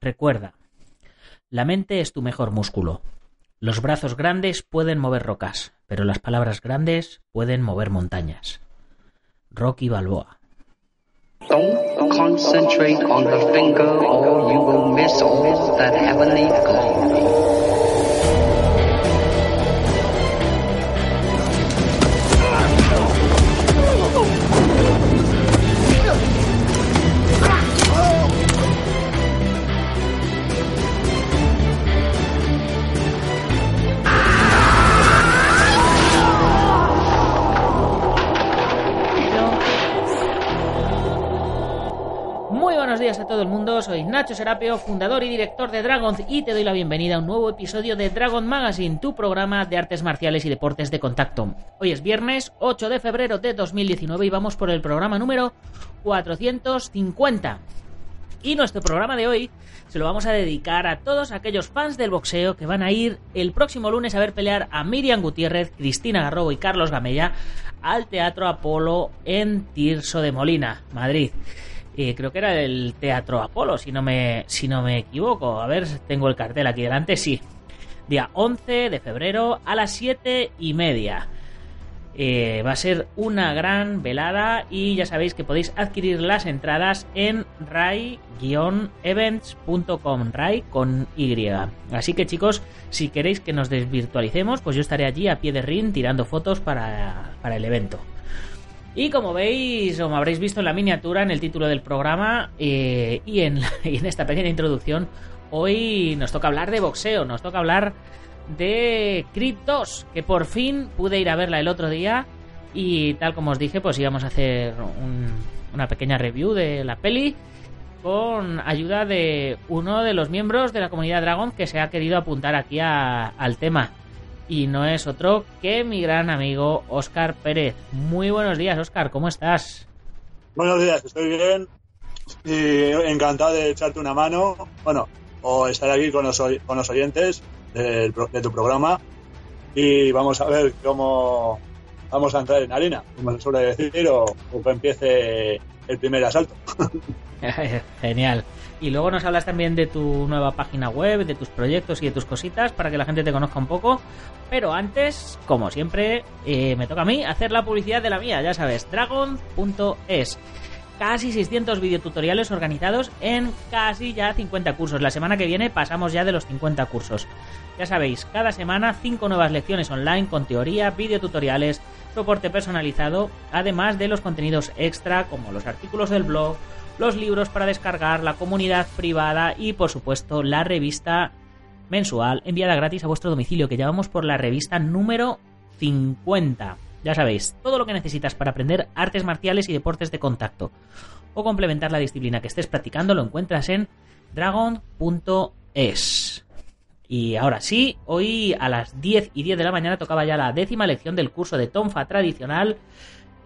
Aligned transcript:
Recuerda, 0.00 0.54
la 1.50 1.64
mente 1.64 2.00
es 2.00 2.12
tu 2.12 2.22
mejor 2.22 2.50
músculo. 2.50 3.02
Los 3.60 3.80
brazos 3.80 4.16
grandes 4.16 4.62
pueden 4.62 4.98
mover 4.98 5.22
rocas, 5.22 5.72
pero 5.86 6.04
las 6.04 6.18
palabras 6.18 6.60
grandes 6.60 7.22
pueden 7.32 7.62
mover 7.62 7.90
montañas. 7.90 8.60
Rocky 9.50 9.88
Balboa. 9.88 10.38
Don't 11.48 12.10
concentrate 12.10 13.02
on 13.04 13.24
the 13.24 13.52
finger 13.52 13.86
or 13.86 14.52
you 14.52 14.60
will 14.60 14.92
miss 14.94 15.22
all 15.22 15.76
that 15.78 15.94
heavenly 15.94 16.48
glory. 16.64 17.55
El 43.42 43.48
mundo, 43.48 43.82
soy 43.82 44.02
Nacho 44.02 44.34
Serapio, 44.34 44.78
fundador 44.78 45.22
y 45.22 45.28
director 45.28 45.70
de 45.70 45.82
Dragon 45.82 46.16
y 46.28 46.42
te 46.42 46.52
doy 46.52 46.64
la 46.64 46.72
bienvenida 46.72 47.16
a 47.16 47.18
un 47.18 47.26
nuevo 47.26 47.50
episodio 47.50 47.96
de 47.96 48.08
Dragon 48.08 48.46
Magazine, 48.46 48.98
tu 49.00 49.14
programa 49.14 49.64
de 49.64 49.76
artes 49.76 50.02
marciales 50.02 50.44
y 50.44 50.48
deportes 50.48 50.90
de 50.90 51.00
contacto. 51.00 51.54
Hoy 51.78 51.92
es 51.92 52.02
viernes 52.02 52.52
8 52.60 52.88
de 52.88 53.00
febrero 53.00 53.38
de 53.38 53.52
2019 53.52 54.26
y 54.26 54.30
vamos 54.30 54.56
por 54.56 54.70
el 54.70 54.80
programa 54.80 55.18
número 55.18 55.52
450. 56.04 57.58
Y 58.42 58.54
nuestro 58.54 58.80
programa 58.80 59.16
de 59.16 59.26
hoy 59.26 59.50
se 59.88 59.98
lo 59.98 60.04
vamos 60.04 60.24
a 60.26 60.32
dedicar 60.32 60.86
a 60.86 61.00
todos 61.00 61.32
aquellos 61.32 61.68
fans 61.68 61.96
del 61.96 62.10
boxeo 62.10 62.56
que 62.56 62.66
van 62.66 62.82
a 62.82 62.92
ir 62.92 63.18
el 63.34 63.52
próximo 63.52 63.90
lunes 63.90 64.14
a 64.14 64.20
ver 64.20 64.32
pelear 64.32 64.68
a 64.70 64.84
Miriam 64.84 65.20
Gutiérrez, 65.20 65.72
Cristina 65.76 66.22
Garrobo 66.22 66.52
y 66.52 66.56
Carlos 66.56 66.90
Gamella 66.90 67.32
al 67.82 68.06
Teatro 68.06 68.48
Apolo 68.48 69.10
en 69.24 69.64
Tirso 69.74 70.22
de 70.22 70.32
Molina, 70.32 70.82
Madrid 70.92 71.32
creo 71.96 72.30
que 72.30 72.38
era 72.38 72.60
el 72.60 72.94
Teatro 73.00 73.42
Apolo, 73.42 73.78
si 73.78 73.90
no, 73.90 74.02
me, 74.02 74.44
si 74.46 74.68
no 74.68 74.82
me 74.82 74.98
equivoco. 74.98 75.60
A 75.60 75.66
ver, 75.66 75.86
tengo 76.06 76.28
el 76.28 76.36
cartel 76.36 76.66
aquí 76.66 76.82
delante, 76.82 77.16
sí. 77.16 77.40
Día 78.08 78.30
11 78.34 78.90
de 78.90 79.00
febrero 79.00 79.60
a 79.64 79.74
las 79.74 79.92
7 79.92 80.52
y 80.58 80.74
media. 80.74 81.28
Eh, 82.18 82.62
va 82.64 82.72
a 82.72 82.76
ser 82.76 83.08
una 83.16 83.52
gran 83.52 84.02
velada 84.02 84.64
y 84.70 84.96
ya 84.96 85.04
sabéis 85.04 85.34
que 85.34 85.44
podéis 85.44 85.74
adquirir 85.76 86.22
las 86.22 86.46
entradas 86.46 87.06
en 87.14 87.44
rai-events.com, 87.60 90.32
rai 90.32 90.62
con 90.70 91.08
Y. 91.14 91.46
Así 91.92 92.14
que 92.14 92.24
chicos, 92.24 92.62
si 92.88 93.10
queréis 93.10 93.40
que 93.40 93.52
nos 93.52 93.68
desvirtualicemos, 93.68 94.62
pues 94.62 94.76
yo 94.76 94.80
estaré 94.80 95.04
allí 95.04 95.28
a 95.28 95.40
pie 95.40 95.52
de 95.52 95.60
ring 95.60 95.92
tirando 95.92 96.24
fotos 96.24 96.60
para, 96.60 97.32
para 97.42 97.56
el 97.56 97.66
evento. 97.66 98.00
Y 98.96 99.10
como 99.10 99.34
veis, 99.34 100.00
o 100.00 100.08
me 100.08 100.16
habréis 100.16 100.38
visto 100.38 100.60
en 100.60 100.64
la 100.64 100.72
miniatura, 100.72 101.22
en 101.22 101.30
el 101.30 101.38
título 101.38 101.66
del 101.68 101.82
programa 101.82 102.50
eh, 102.58 103.20
y, 103.26 103.40
en, 103.40 103.60
esta 103.84 104.26
pequeña 104.26 104.48
introducción, 104.48 105.06
hoy 105.50 106.16
nos 106.16 106.32
toca 106.32 106.48
hablar 106.48 106.70
de 106.70 106.80
boxeo, 106.80 107.26
nos 107.26 107.42
toca 107.42 107.58
hablar 107.58 107.92
de 108.56 109.26
Creed 109.34 109.56
2, 109.66 110.06
que 110.14 110.22
por 110.22 110.46
fin 110.46 110.88
pude 110.96 111.20
ir 111.20 111.28
a 111.28 111.36
verla 111.36 111.60
el 111.60 111.68
otro 111.68 111.90
día 111.90 112.24
y 112.72 113.14
tal 113.14 113.34
como 113.34 113.50
os 113.50 113.58
dije, 113.58 113.82
pues 113.82 113.98
íbamos 113.98 114.24
a 114.24 114.28
hacer 114.28 114.72
una 115.74 115.88
pequeña 115.88 116.16
review 116.16 116.54
de 116.54 116.82
la 116.82 116.96
peli 116.96 117.36
con 118.02 118.60
ayuda 118.60 119.04
de 119.04 119.58
uno 119.68 120.04
de 120.04 120.14
los 120.14 120.30
miembros 120.30 120.72
de 120.72 120.80
la 120.80 120.88
comunidad 120.88 121.20
Dragon 121.20 121.52
que 121.52 121.66
se 121.66 121.80
ha 121.80 121.90
querido 121.90 122.16
apuntar 122.16 122.54
aquí 122.54 122.80
al 122.80 123.58
tema 123.58 123.90
y 124.48 124.66
no 124.66 124.86
es 124.86 125.06
otro 125.06 125.44
que 125.60 125.84
mi 125.84 126.00
gran 126.00 126.30
amigo 126.30 126.84
Oscar 126.88 127.34
Pérez. 127.34 127.74
Muy 127.92 128.30
buenos 128.30 128.58
días, 128.58 128.78
Oscar, 128.78 129.10
¿cómo 129.10 129.28
estás? 129.28 129.86
Buenos 130.54 130.80
días, 130.80 131.04
estoy 131.04 131.28
bien 131.28 131.68
y 132.44 132.90
encantado 133.10 133.54
de 133.54 133.70
echarte 133.70 134.00
una 134.00 134.14
mano, 134.14 134.56
bueno, 134.84 135.08
o 135.42 135.68
estar 135.68 135.90
aquí 135.90 136.10
con 136.10 136.24
los, 136.24 136.42
con 136.66 136.76
los 136.76 136.90
oyentes 136.90 137.42
de, 137.74 138.12
tu 138.42 138.50
programa 138.50 139.00
y 139.74 140.10
vamos 140.12 140.40
a 140.40 140.46
ver 140.46 140.72
cómo 140.82 141.60
vamos 142.10 142.34
a 142.34 142.40
entrar 142.40 142.62
en 142.62 142.72
harina, 142.72 143.02
como 143.16 143.32
se 143.32 143.40
suele 143.40 143.76
decir, 143.76 144.08
o, 144.08 144.24
o 144.24 144.62
que 144.62 144.70
empiece 144.70 145.60
el 145.88 145.98
primer 145.98 146.24
asalto. 146.24 146.54
Genial. 148.00 148.44
Y 148.80 148.90
luego 148.90 149.10
nos 149.10 149.24
hablas 149.24 149.46
también 149.46 149.74
de 149.74 149.86
tu 149.86 150.26
nueva 150.28 150.52
página 150.52 150.90
web, 150.90 151.24
de 151.24 151.34
tus 151.34 151.48
proyectos 151.48 152.02
y 152.02 152.06
de 152.06 152.12
tus 152.12 152.26
cositas 152.26 152.72
para 152.72 152.90
que 152.90 152.98
la 152.98 153.06
gente 153.06 153.24
te 153.24 153.32
conozca 153.32 153.58
un 153.58 153.66
poco. 153.66 154.00
Pero 154.50 154.72
antes, 154.72 155.38
como 155.46 155.70
siempre, 155.70 156.24
eh, 156.44 156.76
me 156.76 156.86
toca 156.86 157.02
a 157.02 157.06
mí 157.06 157.24
hacer 157.24 157.52
la 157.52 157.64
publicidad 157.64 158.02
de 158.02 158.10
la 158.10 158.18
mía, 158.18 158.42
ya 158.42 158.52
sabes, 158.52 158.90
dragon.es. 158.90 160.38
Casi 160.98 161.30
600 161.30 161.80
videotutoriales 161.80 162.50
organizados 162.50 163.10
en 163.20 163.52
casi 163.70 164.14
ya 164.14 164.32
50 164.32 164.76
cursos. 164.76 165.02
La 165.02 165.10
semana 165.10 165.36
que 165.36 165.46
viene 165.46 165.68
pasamos 165.68 166.12
ya 166.12 166.24
de 166.24 166.32
los 166.32 166.46
50 166.46 166.86
cursos. 166.86 167.26
Ya 167.78 167.84
sabéis, 167.84 168.26
cada 168.32 168.52
semana 168.52 168.94
5 168.94 169.28
nuevas 169.28 169.52
lecciones 169.52 169.90
online 169.90 170.28
con 170.28 170.46
teoría, 170.46 170.90
videotutoriales, 170.90 171.82
soporte 172.14 172.48
personalizado, 172.48 173.30
además 173.52 173.98
de 173.98 174.08
los 174.08 174.22
contenidos 174.22 174.72
extra 174.78 175.24
como 175.24 175.52
los 175.52 175.66
artículos 175.66 176.08
del 176.08 176.22
blog, 176.22 176.56
los 176.98 177.16
libros 177.16 177.48
para 177.48 177.66
descargar, 177.66 178.22
la 178.22 178.34
comunidad 178.34 178.86
privada 178.96 179.54
y 179.56 179.72
por 179.74 179.90
supuesto 179.90 180.42
la 180.42 180.64
revista 180.64 181.32
mensual 181.88 182.42
enviada 182.44 182.74
gratis 182.74 183.04
a 183.04 183.06
vuestro 183.06 183.30
domicilio 183.30 183.68
que 183.68 183.76
llevamos 183.76 184.08
por 184.08 184.24
la 184.24 184.36
revista 184.36 184.78
número 184.78 185.38
50. 185.78 186.76
Ya 187.04 187.14
sabéis, 187.14 187.54
todo 187.62 187.78
lo 187.78 187.86
que 187.86 187.92
necesitas 187.92 188.34
para 188.34 188.50
aprender 188.50 188.88
artes 188.94 189.24
marciales 189.24 189.68
y 189.68 189.72
deportes 189.72 190.10
de 190.10 190.18
contacto 190.18 190.72
o 191.34 191.44
complementar 191.44 191.92
la 191.92 191.98
disciplina 191.98 192.40
que 192.40 192.48
estés 192.48 192.66
practicando 192.66 193.14
lo 193.14 193.22
encuentras 193.22 193.68
en 193.68 193.88
dragon.es. 194.34 194.86
Y 197.08 197.36
ahora 197.36 197.60
sí, 197.60 197.98
hoy 198.06 198.56
a 198.58 198.68
las 198.68 199.00
10 199.00 199.30
y 199.34 199.44
10 199.44 199.58
de 199.58 199.64
la 199.64 199.70
mañana 199.70 199.96
tocaba 199.98 200.24
ya 200.24 200.36
la 200.36 200.52
décima 200.52 200.88
lección 200.88 201.14
del 201.14 201.30
curso 201.30 201.56
de 201.56 201.68
Tonfa 201.68 202.06
tradicional 202.06 202.78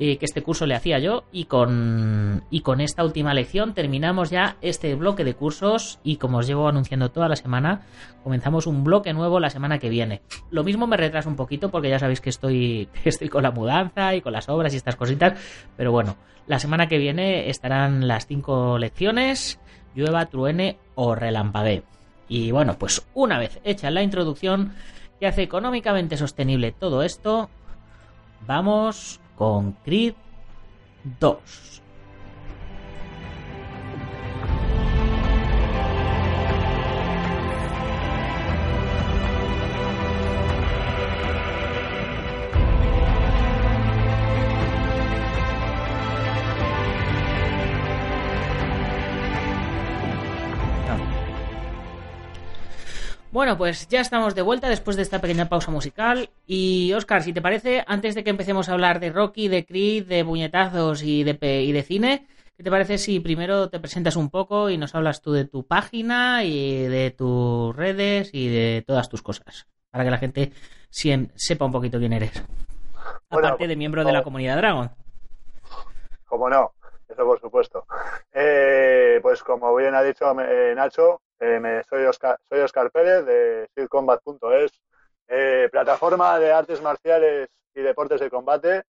que 0.00 0.24
este 0.24 0.42
curso 0.42 0.64
le 0.64 0.74
hacía 0.74 0.98
yo 0.98 1.24
y 1.30 1.44
con, 1.44 2.42
y 2.48 2.62
con 2.62 2.80
esta 2.80 3.04
última 3.04 3.34
lección 3.34 3.74
terminamos 3.74 4.30
ya 4.30 4.56
este 4.62 4.94
bloque 4.94 5.24
de 5.24 5.34
cursos 5.34 5.98
y 6.02 6.16
como 6.16 6.38
os 6.38 6.46
llevo 6.46 6.68
anunciando 6.68 7.10
toda 7.10 7.28
la 7.28 7.36
semana, 7.36 7.82
comenzamos 8.24 8.66
un 8.66 8.82
bloque 8.82 9.12
nuevo 9.12 9.40
la 9.40 9.50
semana 9.50 9.78
que 9.78 9.90
viene. 9.90 10.22
Lo 10.50 10.64
mismo 10.64 10.86
me 10.86 10.96
retraso 10.96 11.28
un 11.28 11.36
poquito 11.36 11.70
porque 11.70 11.90
ya 11.90 11.98
sabéis 11.98 12.22
que 12.22 12.30
estoy, 12.30 12.88
estoy 13.04 13.28
con 13.28 13.42
la 13.42 13.50
mudanza 13.50 14.14
y 14.14 14.22
con 14.22 14.32
las 14.32 14.48
obras 14.48 14.72
y 14.72 14.78
estas 14.78 14.96
cositas, 14.96 15.38
pero 15.76 15.92
bueno, 15.92 16.16
la 16.46 16.58
semana 16.58 16.88
que 16.88 16.96
viene 16.96 17.50
estarán 17.50 18.08
las 18.08 18.26
cinco 18.26 18.78
lecciones, 18.78 19.60
llueva, 19.94 20.24
truene 20.26 20.78
o 20.94 21.14
relampaguee. 21.14 21.82
Y 22.26 22.52
bueno, 22.52 22.78
pues 22.78 23.06
una 23.12 23.38
vez 23.38 23.60
hecha 23.64 23.90
la 23.90 24.02
introducción 24.02 24.72
que 25.18 25.26
hace 25.26 25.42
económicamente 25.42 26.16
sostenible 26.16 26.72
todo 26.72 27.02
esto, 27.02 27.50
vamos 28.46 29.20
con 29.40 29.74
Creed 29.82 30.14
2. 31.18 31.79
Bueno, 53.32 53.56
pues 53.56 53.86
ya 53.88 54.00
estamos 54.00 54.34
de 54.34 54.42
vuelta 54.42 54.68
después 54.68 54.96
de 54.96 55.02
esta 55.02 55.20
pequeña 55.20 55.48
pausa 55.48 55.70
musical. 55.70 56.30
Y 56.46 56.92
Oscar, 56.94 57.22
si 57.22 57.32
te 57.32 57.40
parece, 57.40 57.84
antes 57.86 58.14
de 58.14 58.24
que 58.24 58.30
empecemos 58.30 58.68
a 58.68 58.72
hablar 58.72 58.98
de 58.98 59.10
Rocky, 59.10 59.46
de 59.46 59.64
Creed, 59.64 60.06
de 60.06 60.24
puñetazos 60.24 61.02
y 61.02 61.22
de, 61.22 61.62
y 61.62 61.72
de 61.72 61.82
cine, 61.82 62.26
¿Qué 62.60 62.64
te 62.64 62.70
parece 62.70 62.98
si 62.98 63.20
primero 63.20 63.70
te 63.70 63.80
presentas 63.80 64.16
un 64.16 64.28
poco 64.28 64.68
y 64.68 64.76
nos 64.76 64.94
hablas 64.94 65.22
tú 65.22 65.32
de 65.32 65.46
tu 65.46 65.66
página 65.66 66.44
y 66.44 66.86
de 66.88 67.10
tus 67.10 67.74
redes 67.74 68.28
y 68.34 68.50
de 68.50 68.84
todas 68.86 69.08
tus 69.08 69.22
cosas? 69.22 69.66
Para 69.90 70.04
que 70.04 70.10
la 70.10 70.18
gente 70.18 70.52
sepa 70.90 71.64
un 71.64 71.72
poquito 71.72 71.98
quién 71.98 72.12
eres. 72.12 72.44
Bueno, 73.30 73.48
Aparte 73.48 73.66
de 73.66 73.76
miembro 73.76 74.04
de 74.04 74.12
la 74.12 74.22
comunidad 74.22 74.58
Dragon. 74.58 74.90
Como 76.26 76.50
no, 76.50 76.72
eso 77.08 77.24
por 77.24 77.40
supuesto. 77.40 77.86
Eh, 78.30 79.20
pues 79.22 79.42
como 79.42 79.74
bien 79.74 79.94
ha 79.94 80.02
dicho 80.02 80.30
eh, 80.42 80.74
Nacho, 80.76 81.22
eh, 81.40 81.82
soy, 81.88 82.04
Oscar, 82.04 82.38
soy 82.48 82.60
Oscar 82.60 82.90
Pérez 82.90 83.24
de 83.26 83.68
SeedCombat.es, 83.74 84.72
eh, 85.28 85.68
plataforma 85.70 86.38
de 86.38 86.52
artes 86.52 86.82
marciales 86.82 87.48
y 87.74 87.82
deportes 87.82 88.20
de 88.20 88.30
combate, 88.30 88.84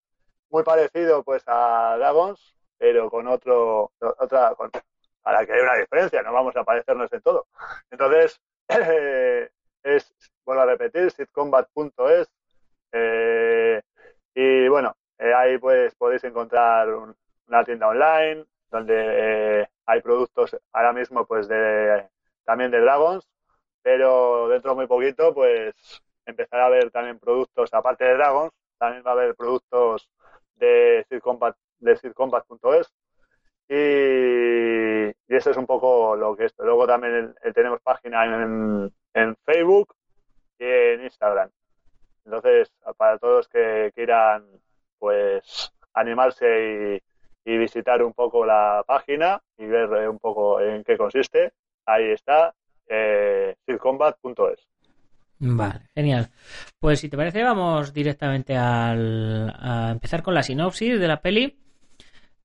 muy 0.50 0.64
parecido 0.64 1.24
pues 1.24 1.44
a 1.48 1.96
Dragons, 1.98 2.56
pero 2.78 3.10
con 3.10 3.28
otro, 3.28 3.92
otra, 4.00 4.56
para 5.22 5.46
que 5.46 5.54
haya 5.54 5.64
una 5.64 5.76
diferencia, 5.76 6.22
no 6.24 6.34
vamos 6.34 6.56
a 6.56 6.64
parecernos 6.64 7.12
en 7.14 7.22
todo. 7.22 7.48
Entonces, 7.92 8.40
es, 9.84 10.14
vuelvo 10.46 10.62
a 10.64 10.66
repetir, 10.66 11.12
SeedCombat.es, 11.12 12.30
eh, 12.94 13.82
y 14.36 14.68
bueno, 14.68 14.96
eh, 15.20 15.34
ahí 15.34 15.58
pues 15.58 15.96
podéis 15.96 16.24
encontrar 16.24 16.90
un- 16.94 17.16
una 17.48 17.64
tienda 17.66 17.88
online 17.88 18.46
donde 18.72 19.62
eh, 19.64 19.68
hay 19.86 20.02
productos 20.02 20.58
ahora 20.74 20.94
mismo 20.94 21.26
pues 21.26 21.48
de 21.48 22.08
también 22.44 22.72
de 22.72 22.82
Dragons, 22.82 23.28
pero 23.82 24.48
dentro 24.50 24.72
de 24.72 24.76
muy 24.76 24.88
poquito 24.88 25.34
pues 25.34 26.02
empezará 26.26 26.64
a 26.64 26.68
haber 26.68 26.92
también 26.92 27.20
productos 27.20 27.74
aparte 27.74 28.06
de 28.06 28.14
Dragons, 28.14 28.52
también 28.78 29.04
va 29.06 29.12
a 29.12 29.14
haber 29.14 29.36
productos 29.36 30.10
de 30.56 31.06
Sir 31.10 31.22
Combat 31.22 31.56
de 31.82 31.96
sircombat.es 31.98 32.94
y, 33.68 35.10
y 35.32 35.36
eso 35.36 35.52
es 35.52 35.58
un 35.58 35.66
poco 35.66 36.16
lo 36.16 36.36
que 36.36 36.46
esto. 36.46 36.64
Luego 36.64 36.88
también 36.88 37.34
eh, 37.44 37.54
tenemos 37.54 37.82
página 37.82 38.26
en, 38.26 38.94
en 39.14 39.36
Facebook 39.46 39.96
y 40.60 40.66
en 40.66 41.04
Instagram. 41.04 41.50
Entonces, 42.26 42.72
para 42.98 43.18
todos 43.18 43.38
los 43.38 43.48
que 43.48 43.92
quieran 43.96 44.46
pues 45.00 45.74
animarse 45.94 47.02
y, 47.46 47.52
y 47.52 47.58
visitar 47.58 48.04
un 48.04 48.14
poco 48.14 48.46
la 48.46 48.84
página 48.86 49.42
y 49.58 49.66
ver 49.66 49.92
eh, 49.94 50.08
un 50.08 50.20
poco 50.20 50.62
en 50.62 50.84
qué 50.84 50.98
consiste, 50.98 51.54
ahí 51.86 52.12
está, 52.12 52.54
eh. 52.88 53.56
Vale, 55.40 55.90
genial. 55.96 56.30
Pues 56.80 57.00
si 57.00 57.10
te 57.10 57.18
parece, 57.18 57.44
vamos 57.44 57.94
directamente 57.94 58.56
al, 58.56 59.50
a 59.58 59.90
empezar 59.92 60.22
con 60.22 60.36
la 60.36 60.44
sinopsis 60.44 61.00
de 61.00 61.08
la 61.08 61.22
peli. 61.22 61.58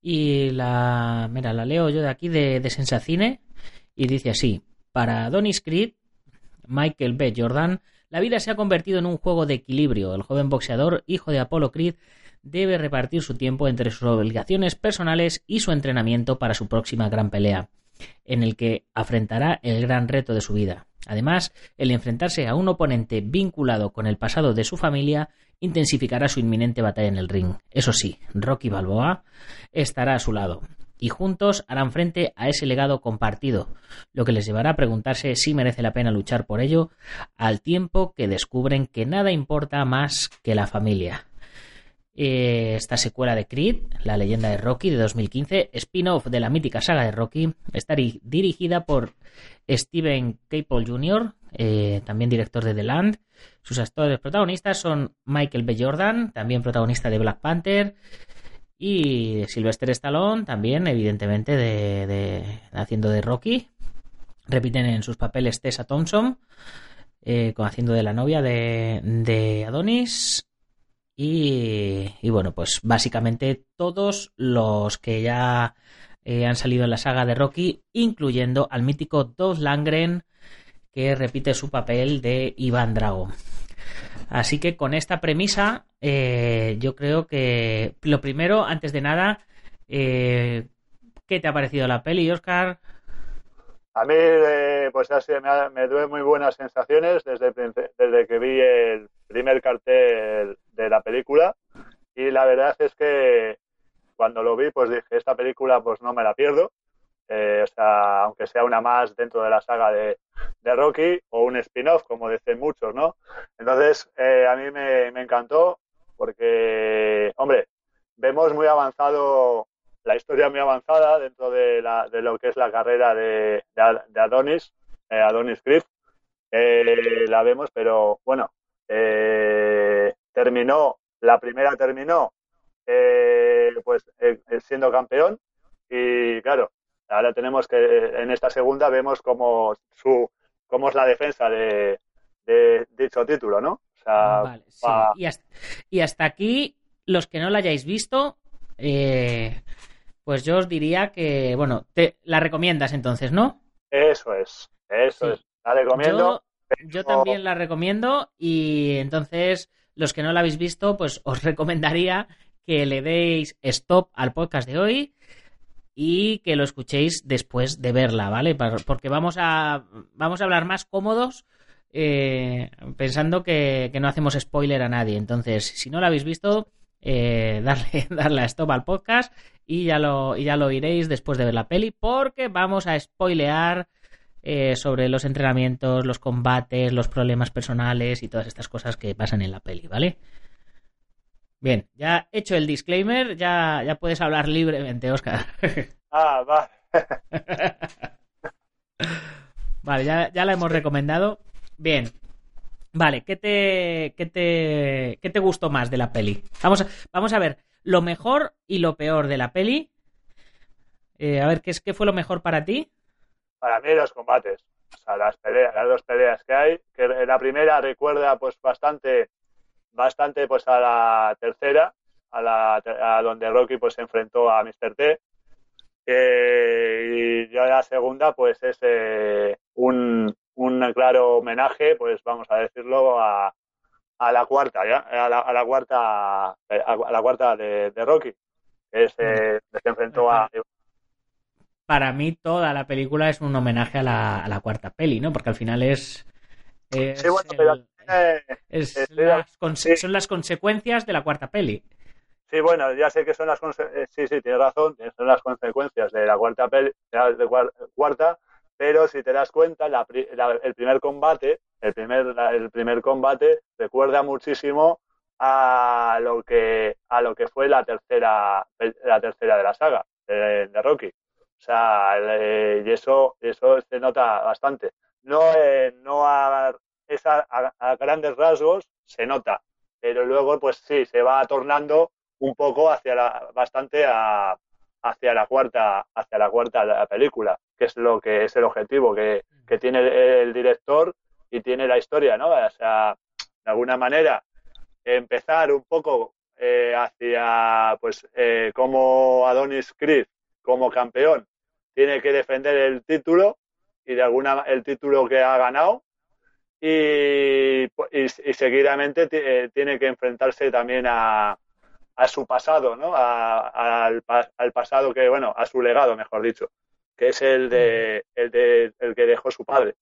Y 0.01 0.51
la, 0.51 1.29
mira, 1.31 1.53
la 1.53 1.65
leo 1.65 1.91
yo 1.91 2.01
de 2.01 2.09
aquí 2.09 2.29
de, 2.29 2.61
de 2.61 2.71
Sensacine. 2.71 3.41
Y 3.95 4.07
dice 4.07 4.31
así: 4.31 4.63
Para 4.93 5.29
Donis 5.29 5.61
Creed, 5.61 5.93
Michael 6.67 7.15
B. 7.15 7.35
Jordan, 7.37 7.83
la 8.09 8.21
vida 8.21 8.41
se 8.41 8.51
ha 8.51 8.57
convertido 8.57 8.99
en 8.99 9.07
un 9.07 9.19
juego 9.19 9.47
de 9.47 9.55
equilibrio. 9.55 10.15
El 10.15 10.23
joven 10.23 10.49
boxeador, 10.49 11.03
hijo 11.07 11.33
de 11.33 11.41
Apollo 11.41 11.73
Creed, 11.73 11.97
debe 12.43 12.79
repartir 12.79 13.23
su 13.23 13.35
tiempo 13.35 13.69
entre 13.69 13.91
sus 13.91 14.05
obligaciones 14.05 14.75
personales 14.75 15.43
y 15.47 15.61
su 15.61 15.73
entrenamiento 15.73 16.39
para 16.39 16.55
su 16.55 16.69
próxima 16.69 17.09
gran 17.09 17.29
pelea, 17.29 17.69
en 18.25 18.43
el 18.43 18.57
que 18.57 18.85
afrontará 18.95 19.61
el 19.63 19.81
gran 19.81 20.09
reto 20.09 20.35
de 20.35 20.41
su 20.41 20.55
vida. 20.55 20.87
Además, 21.07 21.53
el 21.79 21.91
enfrentarse 21.91 22.49
a 22.49 22.55
un 22.55 22.69
oponente 22.69 23.21
vinculado 23.21 23.93
con 23.93 24.07
el 24.07 24.19
pasado 24.19 24.55
de 24.55 24.65
su 24.65 24.77
familia 24.77 25.31
intensificará 25.61 26.29
su 26.29 26.41
inminente 26.41 26.83
batalla 26.83 27.09
en 27.09 27.17
el 27.17 27.29
ring. 27.29 27.55
Eso 27.71 27.93
sí, 27.93 28.19
Rocky 28.35 28.69
Balboa 28.69 29.23
estará 29.73 30.15
a 30.15 30.19
su 30.19 30.33
lado 30.33 30.63
y 30.99 31.09
juntos 31.09 31.65
harán 31.69 31.93
frente 31.93 32.33
a 32.37 32.49
ese 32.49 32.67
legado 32.67 33.01
compartido, 33.01 33.69
lo 34.13 34.25
que 34.25 34.33
les 34.33 34.47
llevará 34.47 34.71
a 34.71 34.77
preguntarse 34.77 35.35
si 35.37 35.55
merece 35.55 35.83
la 35.83 35.93
pena 35.93 36.11
luchar 36.11 36.47
por 36.47 36.61
ello, 36.61 36.91
al 37.37 37.61
tiempo 37.61 38.15
que 38.15 38.29
descubren 38.29 38.87
que 38.87 39.07
nada 39.07 39.31
importa 39.31 39.85
más 39.85 40.31
que 40.43 40.55
la 40.55 40.67
familia. 40.67 41.26
Eh, 42.19 42.75
esta 42.77 42.97
secuela 42.97 43.35
de 43.35 43.47
Creed, 43.47 43.77
la 44.03 44.17
leyenda 44.17 44.49
de 44.49 44.57
Rocky 44.57 44.89
de 44.89 44.97
2015, 44.97 45.69
spin-off 45.75 46.27
de 46.29 46.41
la 46.41 46.49
mítica 46.49 46.81
saga 46.81 47.05
de 47.05 47.11
Rocky, 47.11 47.53
está 47.75 47.95
ri- 47.95 48.21
dirigida 48.23 48.87
por 48.87 49.13
Steven 49.69 50.39
Caple 50.49 50.87
Jr., 50.87 51.35
eh, 51.59 52.01
también 52.07 52.31
director 52.31 52.65
de 52.65 52.75
The 52.75 52.83
Land. 52.85 53.19
Sus 53.63 53.79
actores 53.79 54.19
protagonistas 54.19 54.79
son 54.79 55.15
Michael 55.27 55.65
B. 55.65 55.77
Jordan, 55.79 56.33
también 56.33 56.63
protagonista 56.63 57.11
de 57.11 57.19
Black 57.19 57.41
Panther, 57.41 57.97
y 58.79 59.45
Sylvester 59.49 59.91
Stallone, 59.91 60.45
también, 60.45 60.87
evidentemente, 60.87 61.55
de, 61.57 62.45
haciendo 62.73 63.11
de 63.11 63.21
Rocky. 63.21 63.69
Repiten 64.49 64.87
en 64.87 65.03
sus 65.03 65.17
papeles 65.17 65.61
Tessa 65.61 65.85
Thompson, 65.85 66.39
eh, 67.23 67.53
haciendo 67.59 67.93
de 67.93 68.03
la 68.03 68.13
novia 68.13 68.41
de, 68.43 69.01
de 69.03 69.65
Adonis. 69.67 70.47
Y, 71.17 72.15
y 72.21 72.31
bueno, 72.31 72.53
pues 72.53 72.81
básicamente 72.83 73.65
todos 73.77 74.33
los 74.37 74.99
que 74.99 75.23
ya 75.23 75.75
eh, 76.25 76.45
han 76.45 76.57
salido 76.57 76.85
en 76.85 76.91
la 76.91 76.99
saga 76.99 77.25
de 77.25 77.35
Rocky, 77.35 77.83
incluyendo 77.93 78.69
al 78.71 78.83
mítico 78.83 79.25
Dolph 79.25 79.61
Langren, 79.61 80.25
que 80.93 81.15
repite 81.15 81.55
su 81.55 81.71
papel 81.71 82.21
de 82.21 82.55
Iván 82.57 82.95
Drago. 82.95 83.29
Así 84.29 84.59
que 84.59 84.77
con 84.77 84.95
esta 84.95 85.21
premisa, 85.21 85.87
eh, 86.01 86.77
yo 86.81 86.97
creo 86.97 87.27
que 87.27 87.95
lo 88.03 88.21
primero, 88.21 88.65
antes 88.65 88.93
de 88.93 89.01
nada, 89.01 89.41
eh, 89.89 90.67
¿qué 91.27 91.41
te 91.41 91.49
ha 91.49 91.53
parecido 91.53 91.87
la 91.87 92.03
peli, 92.03 92.31
Oscar? 92.31 92.81
A 93.99 94.05
mí, 94.05 94.15
eh, 94.15 94.91
pues 94.93 95.11
así 95.11 95.33
me, 95.41 95.89
me 95.89 96.07
muy 96.07 96.21
buenas 96.21 96.55
sensaciones 96.57 97.25
desde, 97.25 97.51
desde 97.97 98.27
que 98.27 98.39
vi 98.39 98.61
el 98.61 99.09
primer 99.27 99.63
cartel 99.63 100.59
de 100.73 100.91
la 100.91 101.01
película 101.01 101.57
y 102.15 102.31
la 102.31 102.45
verdad 102.45 102.77
es 102.79 102.95
que 102.95 103.57
cuando 104.15 104.43
lo 104.43 104.55
vi, 104.55 104.71
pues 104.71 104.91
dije, 104.91 105.07
esta 105.13 105.35
película 105.35 105.81
pues 105.81 106.03
no 106.03 106.13
me 106.13 106.23
la 106.23 106.35
pierdo. 106.35 106.73
Eh, 107.29 107.63
o 107.65 107.67
sea, 107.69 108.25
aunque 108.25 108.47
sea 108.47 108.65
una 108.65 108.83
más 108.83 109.17
dentro 109.17 109.43
de 109.43 109.49
la 109.49 109.63
saga 109.63 109.91
de, 109.91 110.19
de 110.61 110.75
Rocky 110.75 111.19
o 111.31 111.45
un 111.45 111.57
spin-off, 111.57 112.03
como 112.03 112.29
dicen 112.29 112.61
muchos, 112.61 112.95
¿no? 112.95 113.17
Entonces, 113.57 114.11
eh, 114.19 114.47
a 114.47 114.57
mí 114.57 114.71
me, 114.73 115.11
me 115.11 115.23
encantó 115.23 115.79
porque, 116.19 117.33
hombre, 117.37 117.67
vemos 118.17 118.53
muy 118.53 118.67
avanzado 118.67 119.69
la 120.07 120.17
historia 120.17 120.49
muy 120.49 120.59
avanzada 120.61 121.19
dentro 121.19 121.51
de, 121.51 121.83
la, 121.83 122.09
de 122.09 122.23
lo 122.23 122.39
que 122.39 122.49
es 122.49 122.57
la 122.57 122.71
carrera 122.71 123.15
de, 123.15 123.65
de, 123.75 123.83
Ad- 123.83 124.07
de 124.09 124.21
Adonis, 124.21 124.73
eh, 125.11 125.21
Adonis 125.21 125.61
Creed. 125.63 125.83
Eh, 126.51 127.27
la 127.29 127.43
vemos, 127.43 127.71
pero 127.73 128.21
bueno, 128.25 128.51
eh, 128.89 130.15
terminó, 130.33 130.97
la 131.21 131.39
primera 131.39 131.77
terminó 131.77 132.33
pues 133.85 134.05
siendo 134.65 134.91
campeón 134.93 135.39
y 135.89 136.41
claro, 136.43 136.71
ahora 137.09 137.33
tenemos 137.33 137.67
que, 137.67 137.77
en 138.23 138.31
esta 138.31 138.49
segunda 138.49 138.89
vemos 138.89 139.21
como 139.23 139.75
su, 139.93 140.31
cómo 140.67 140.89
es 140.89 140.95
la 140.95 141.05
defensa 141.07 141.49
de, 141.51 141.99
de 142.47 142.87
dicho 142.91 143.27
título, 143.27 143.61
¿no? 143.61 143.73
O 143.73 143.99
sea, 144.03 144.43
Vale, 144.43 144.63
sí. 144.69 144.87
Y, 145.17 145.27
hasta, 145.27 145.45
y 145.91 146.01
hasta 146.01 146.25
aquí, 146.25 146.77
los 147.07 147.27
que 147.27 147.41
no 147.41 147.51
la 147.51 147.59
hayáis 147.59 147.85
visto, 147.85 148.37
eh, 148.79 149.63
pues 150.27 150.45
yo 150.45 150.57
os 150.59 150.69
diría 150.69 151.13
que, 151.13 151.55
bueno, 151.55 151.87
te 151.95 152.17
la 152.25 152.41
recomiendas 152.41 152.93
entonces, 152.93 153.31
¿no? 153.31 153.61
eso 153.93 154.35
es, 154.35 154.69
eso 154.89 155.27
Sí. 155.27 155.33
es. 155.35 155.47
La 155.65 155.75
recomiendo. 155.75 156.43
Yo, 156.81 156.89
yo 156.89 157.05
también 157.05 157.45
la 157.45 157.55
recomiendo 157.55 158.33
y 158.37 158.97
entonces 158.97 159.71
los 159.95 160.13
que 160.13 160.25
no 160.25 160.33
la 160.33 160.41
habéis 160.41 160.59
visto, 160.59 160.97
pues 160.97 161.21
os 161.25 161.45
recomendaría 161.45 162.27
que 162.67 162.87
le 162.87 163.03
deis 163.03 163.57
stop 163.63 164.11
al 164.15 164.33
podcast 164.33 164.69
de 164.69 164.79
hoy 164.81 165.15
y 165.95 166.41
que 166.41 166.57
lo 166.57 166.65
escuchéis 166.65 167.23
después 167.25 167.81
de 167.81 167.93
verla, 167.93 168.29
¿vale? 168.29 168.57
Porque 168.85 169.09
vamos 169.09 169.37
a, 169.39 169.85
vamos 170.15 170.41
a 170.41 170.45
hablar 170.45 170.65
más 170.65 170.87
cómodos 170.87 171.47
eh, 171.93 172.73
pensando 172.97 173.45
que, 173.45 173.91
que 173.93 174.01
no 174.01 174.09
hacemos 174.09 174.35
spoiler 174.35 174.83
a 174.83 174.89
nadie. 174.89 175.17
Entonces, 175.19 175.67
si 175.67 175.89
no 175.89 176.01
la 176.01 176.09
habéis 176.09 176.25
visto, 176.25 176.67
eh, 177.09 177.61
darle, 177.63 178.07
darle 178.11 178.41
a 178.41 178.47
stop 178.47 178.69
al 178.73 178.83
podcast 178.83 179.33
y 179.65 179.85
ya 179.85 180.01
lo, 180.01 180.37
y 180.37 180.43
ya 180.43 180.57
lo 180.57 180.67
oiréis 180.67 181.09
después 181.09 181.39
de 181.39 181.45
ver 181.45 181.55
la 181.55 181.69
peli 181.69 181.93
porque 181.93 182.49
vamos 182.49 182.89
a 182.89 182.99
spoilear 182.99 183.87
eh, 184.43 184.75
sobre 184.75 185.09
los 185.09 185.25
entrenamientos, 185.25 186.05
los 186.05 186.19
combates, 186.19 186.93
los 186.93 187.07
problemas 187.07 187.53
personales 187.53 188.25
y 188.25 188.29
todas 188.29 188.49
estas 188.49 188.69
cosas 188.69 188.97
que 188.97 189.15
pasan 189.15 189.41
en 189.43 189.53
la 189.53 189.61
peli, 189.61 189.87
¿vale? 189.87 190.19
Bien, 191.61 191.89
ya 191.95 192.29
hecho 192.33 192.57
el 192.57 192.67
disclaimer, 192.67 193.37
ya, 193.37 193.85
ya 193.87 193.95
puedes 193.95 194.21
hablar 194.21 194.49
libremente, 194.49 195.13
Oscar. 195.13 195.47
Ah, 196.19 196.45
va. 196.49 196.71
vale, 199.83 200.05
ya, 200.05 200.33
ya 200.33 200.45
la 200.47 200.55
hemos 200.55 200.73
recomendado. 200.73 201.41
Bien. 201.77 202.11
Vale, 202.99 203.25
¿qué 203.25 203.37
te, 203.37 204.15
qué 204.17 204.25
te, 204.25 205.19
qué 205.21 205.29
te 205.29 205.39
gustó 205.39 205.69
más 205.69 205.91
de 205.91 205.99
la 205.99 206.13
peli? 206.13 206.43
Vamos 206.63 206.81
a, 206.81 206.87
vamos 207.13 207.35
a 207.35 207.39
ver 207.39 207.59
lo 207.83 208.01
mejor 208.01 208.55
y 208.67 208.79
lo 208.79 208.97
peor 208.97 209.27
de 209.27 209.37
la 209.37 209.53
peli. 209.53 209.91
Eh, 211.19 211.43
a 211.43 211.47
ver, 211.47 211.61
¿qué, 211.61 211.73
es, 211.73 211.83
¿qué 211.83 211.93
fue 211.93 212.07
lo 212.07 212.15
mejor 212.15 212.41
para 212.41 212.65
ti? 212.65 212.91
Para 213.59 213.81
mí 213.81 213.95
los 213.95 214.15
combates, 214.15 214.65
o 214.95 214.97
sea, 214.97 215.19
las 215.19 215.37
peleas, 215.37 215.75
las 215.75 215.87
dos 215.87 216.03
peleas 216.05 216.43
que 216.45 216.55
hay, 216.55 216.81
que 216.95 217.07
la 217.07 217.39
primera 217.39 217.83
recuerda 217.83 218.39
pues 218.39 218.59
bastante, 218.63 219.29
bastante 219.93 220.49
pues 220.49 220.67
a 220.67 220.81
la 220.81 221.37
tercera, 221.39 221.93
a 222.31 222.41
la 222.41 222.77
a 222.77 223.23
donde 223.23 223.51
Rocky 223.51 223.77
pues 223.77 223.93
se 223.93 224.03
enfrentó 224.03 224.51
a 224.51 224.65
Mr. 224.65 224.95
T. 224.95 225.21
Eh, 226.07 227.47
y 227.49 227.53
ya 227.53 227.67
la 227.67 227.83
segunda 227.83 228.33
pues 228.33 228.63
es 228.63 228.79
eh, 228.81 229.59
un, 229.75 230.35
un 230.57 230.93
claro 230.93 231.39
homenaje, 231.39 231.97
pues 231.97 232.21
vamos 232.25 232.47
a 232.51 232.57
decirlo, 232.57 233.21
a, 233.21 233.55
a 234.19 234.33
la 234.33 234.47
cuarta, 234.47 234.87
¿ya? 234.89 234.99
A 234.99 235.29
la, 235.29 235.41
a 235.41 235.53
la 235.53 235.65
cuarta, 235.65 236.51
a 236.51 237.11
la 237.13 237.23
cuarta 237.23 237.57
de, 237.57 237.91
de 237.93 238.05
Rocky, 238.05 238.33
que 238.93 239.05
es, 239.05 239.15
eh, 239.19 239.61
se 239.73 239.89
enfrentó 239.89 240.31
a, 240.31 240.49
Para 241.87 242.13
mí 242.13 242.33
toda 242.33 242.73
la 242.75 242.87
película 242.87 243.31
es 243.31 243.41
un 243.41 243.55
homenaje 243.55 243.99
a 243.99 244.03
la, 244.03 244.45
a 244.45 244.49
la 244.49 244.61
cuarta 244.61 244.91
peli, 244.91 245.21
¿no? 245.21 245.33
Porque 245.33 245.51
al 245.51 245.55
final 245.55 245.83
es... 245.83 246.27
es 246.91 247.23
Sí, 247.23 247.29
bueno, 247.29 247.51
pero 247.57 247.75
eh, 248.09 248.43
es 248.71 249.09
las 249.11 249.47
sí. 249.75 249.97
son 249.97 250.13
las 250.13 250.27
consecuencias 250.27 251.07
de 251.07 251.13
la 251.13 251.23
cuarta 251.23 251.51
peli. 251.51 251.83
Sí, 252.51 252.61
bueno, 252.61 252.93
ya 252.95 253.11
sé 253.11 253.25
que 253.25 253.35
son 253.35 253.49
las 253.49 253.61
conse- 253.61 253.91
eh, 253.93 254.07
sí, 254.09 254.27
sí, 254.29 254.41
tienes 254.41 254.61
razón, 254.61 254.97
son 255.17 255.27
las 255.27 255.43
consecuencias 255.43 256.13
de 256.13 256.27
la 256.27 256.37
cuarta 256.39 256.69
peli, 256.69 256.93
de 257.11 257.19
la- 257.19 257.71
cuarta, 257.95 258.39
pero 258.77 259.09
si 259.09 259.23
te 259.23 259.33
das 259.33 259.51
cuenta, 259.51 259.89
la 259.89 260.07
la- 260.35 260.59
el 260.63 260.75
primer 260.75 261.01
combate, 261.01 261.61
el 261.81 261.95
primer, 261.95 262.27
la- 262.27 262.51
el 262.55 262.71
primer 262.71 263.01
combate 263.03 263.61
recuerda 263.79 264.23
muchísimo 264.23 265.01
a 265.39 266.19
lo 266.23 266.43
que 266.43 266.97
a 267.09 267.21
lo 267.23 267.35
que 267.35 267.47
fue 267.49 267.69
la 267.69 267.85
tercera 267.85 268.67
la 269.05 269.21
tercera 269.21 269.57
de 269.59 269.63
la 269.63 269.75
saga 269.75 270.05
de, 270.27 270.69
de 270.69 270.83
Rocky. 270.83 271.09
O 271.09 271.61
sea, 271.61 272.17
y 272.85 272.91
eso 272.91 273.37
eso 273.41 273.81
se 273.83 273.99
nota 274.01 274.41
bastante. 274.43 274.93
No 275.23 275.41
eh, 275.57 275.93
no 276.03 276.27
a, 276.27 276.69
a- 276.69 277.73
a 277.79 277.97
grandes 277.97 278.37
rasgos 278.37 278.89
se 279.05 279.27
nota, 279.27 279.63
pero 280.01 280.25
luego 280.25 280.59
pues 280.61 280.77
sí 280.79 281.05
se 281.07 281.23
va 281.23 281.45
tornando 281.47 282.13
un 282.39 282.55
poco 282.55 282.91
hacia 282.91 283.15
la 283.15 283.51
bastante 283.55 284.05
a, 284.07 284.57
hacia 285.09 285.35
la 285.35 285.47
cuarta 285.47 286.07
hacia 286.15 286.39
la 286.39 286.51
cuarta 286.51 286.81
de 286.85 286.93
la 286.93 287.07
película 287.07 287.59
que 287.79 287.87
es 287.87 287.97
lo 287.97 288.21
que 288.21 288.45
es 288.45 288.57
el 288.57 288.65
objetivo 288.65 289.15
que, 289.15 289.45
que 289.67 289.79
tiene 289.79 290.01
el, 290.01 290.09
el 290.09 290.53
director 290.53 291.15
y 291.51 291.61
tiene 291.61 291.87
la 291.87 291.99
historia 291.99 292.37
no 292.37 292.51
o 292.51 292.71
sea 292.71 293.17
de 293.39 293.71
alguna 293.71 293.97
manera 293.97 294.43
empezar 295.05 295.73
un 295.73 295.83
poco 295.83 296.35
eh, 296.57 296.95
hacia 296.97 297.97
pues 298.01 298.27
eh, 298.35 298.73
como 298.75 299.47
Adonis 299.47 299.93
Creed 299.97 300.27
como 300.63 300.91
campeón 300.91 301.47
tiene 301.95 302.21
que 302.21 302.33
defender 302.33 302.77
el 302.77 303.05
título 303.05 303.59
y 304.05 304.15
de 304.15 304.23
alguna 304.23 304.65
el 304.67 304.83
título 304.83 305.29
que 305.29 305.41
ha 305.41 305.57
ganado 305.59 306.03
y, 306.81 307.85
y, 307.85 308.25
y 308.45 308.55
seguidamente 308.55 309.29
eh, 309.33 309.71
tiene 309.73 309.99
que 309.99 310.07
enfrentarse 310.07 310.71
también 310.71 311.07
a, 311.09 311.59
a 312.17 312.29
su 312.29 312.47
pasado, 312.47 312.97
¿no? 312.97 313.15
A- 313.15 314.07
al, 314.07 314.25
al 314.57 314.73
pasado 314.73 315.13
que, 315.15 315.29
bueno, 315.29 315.53
a 315.57 315.67
su 315.67 315.83
legado, 315.83 316.17
mejor 316.17 316.43
dicho, 316.43 316.71
que 317.17 317.29
es 317.29 317.43
el 317.43 317.69
de 317.69 318.25
el, 318.35 318.51
de, 318.51 318.93
el 318.99 319.15
que 319.15 319.27
dejó 319.27 319.51
su 319.51 319.65
padre, 319.65 319.95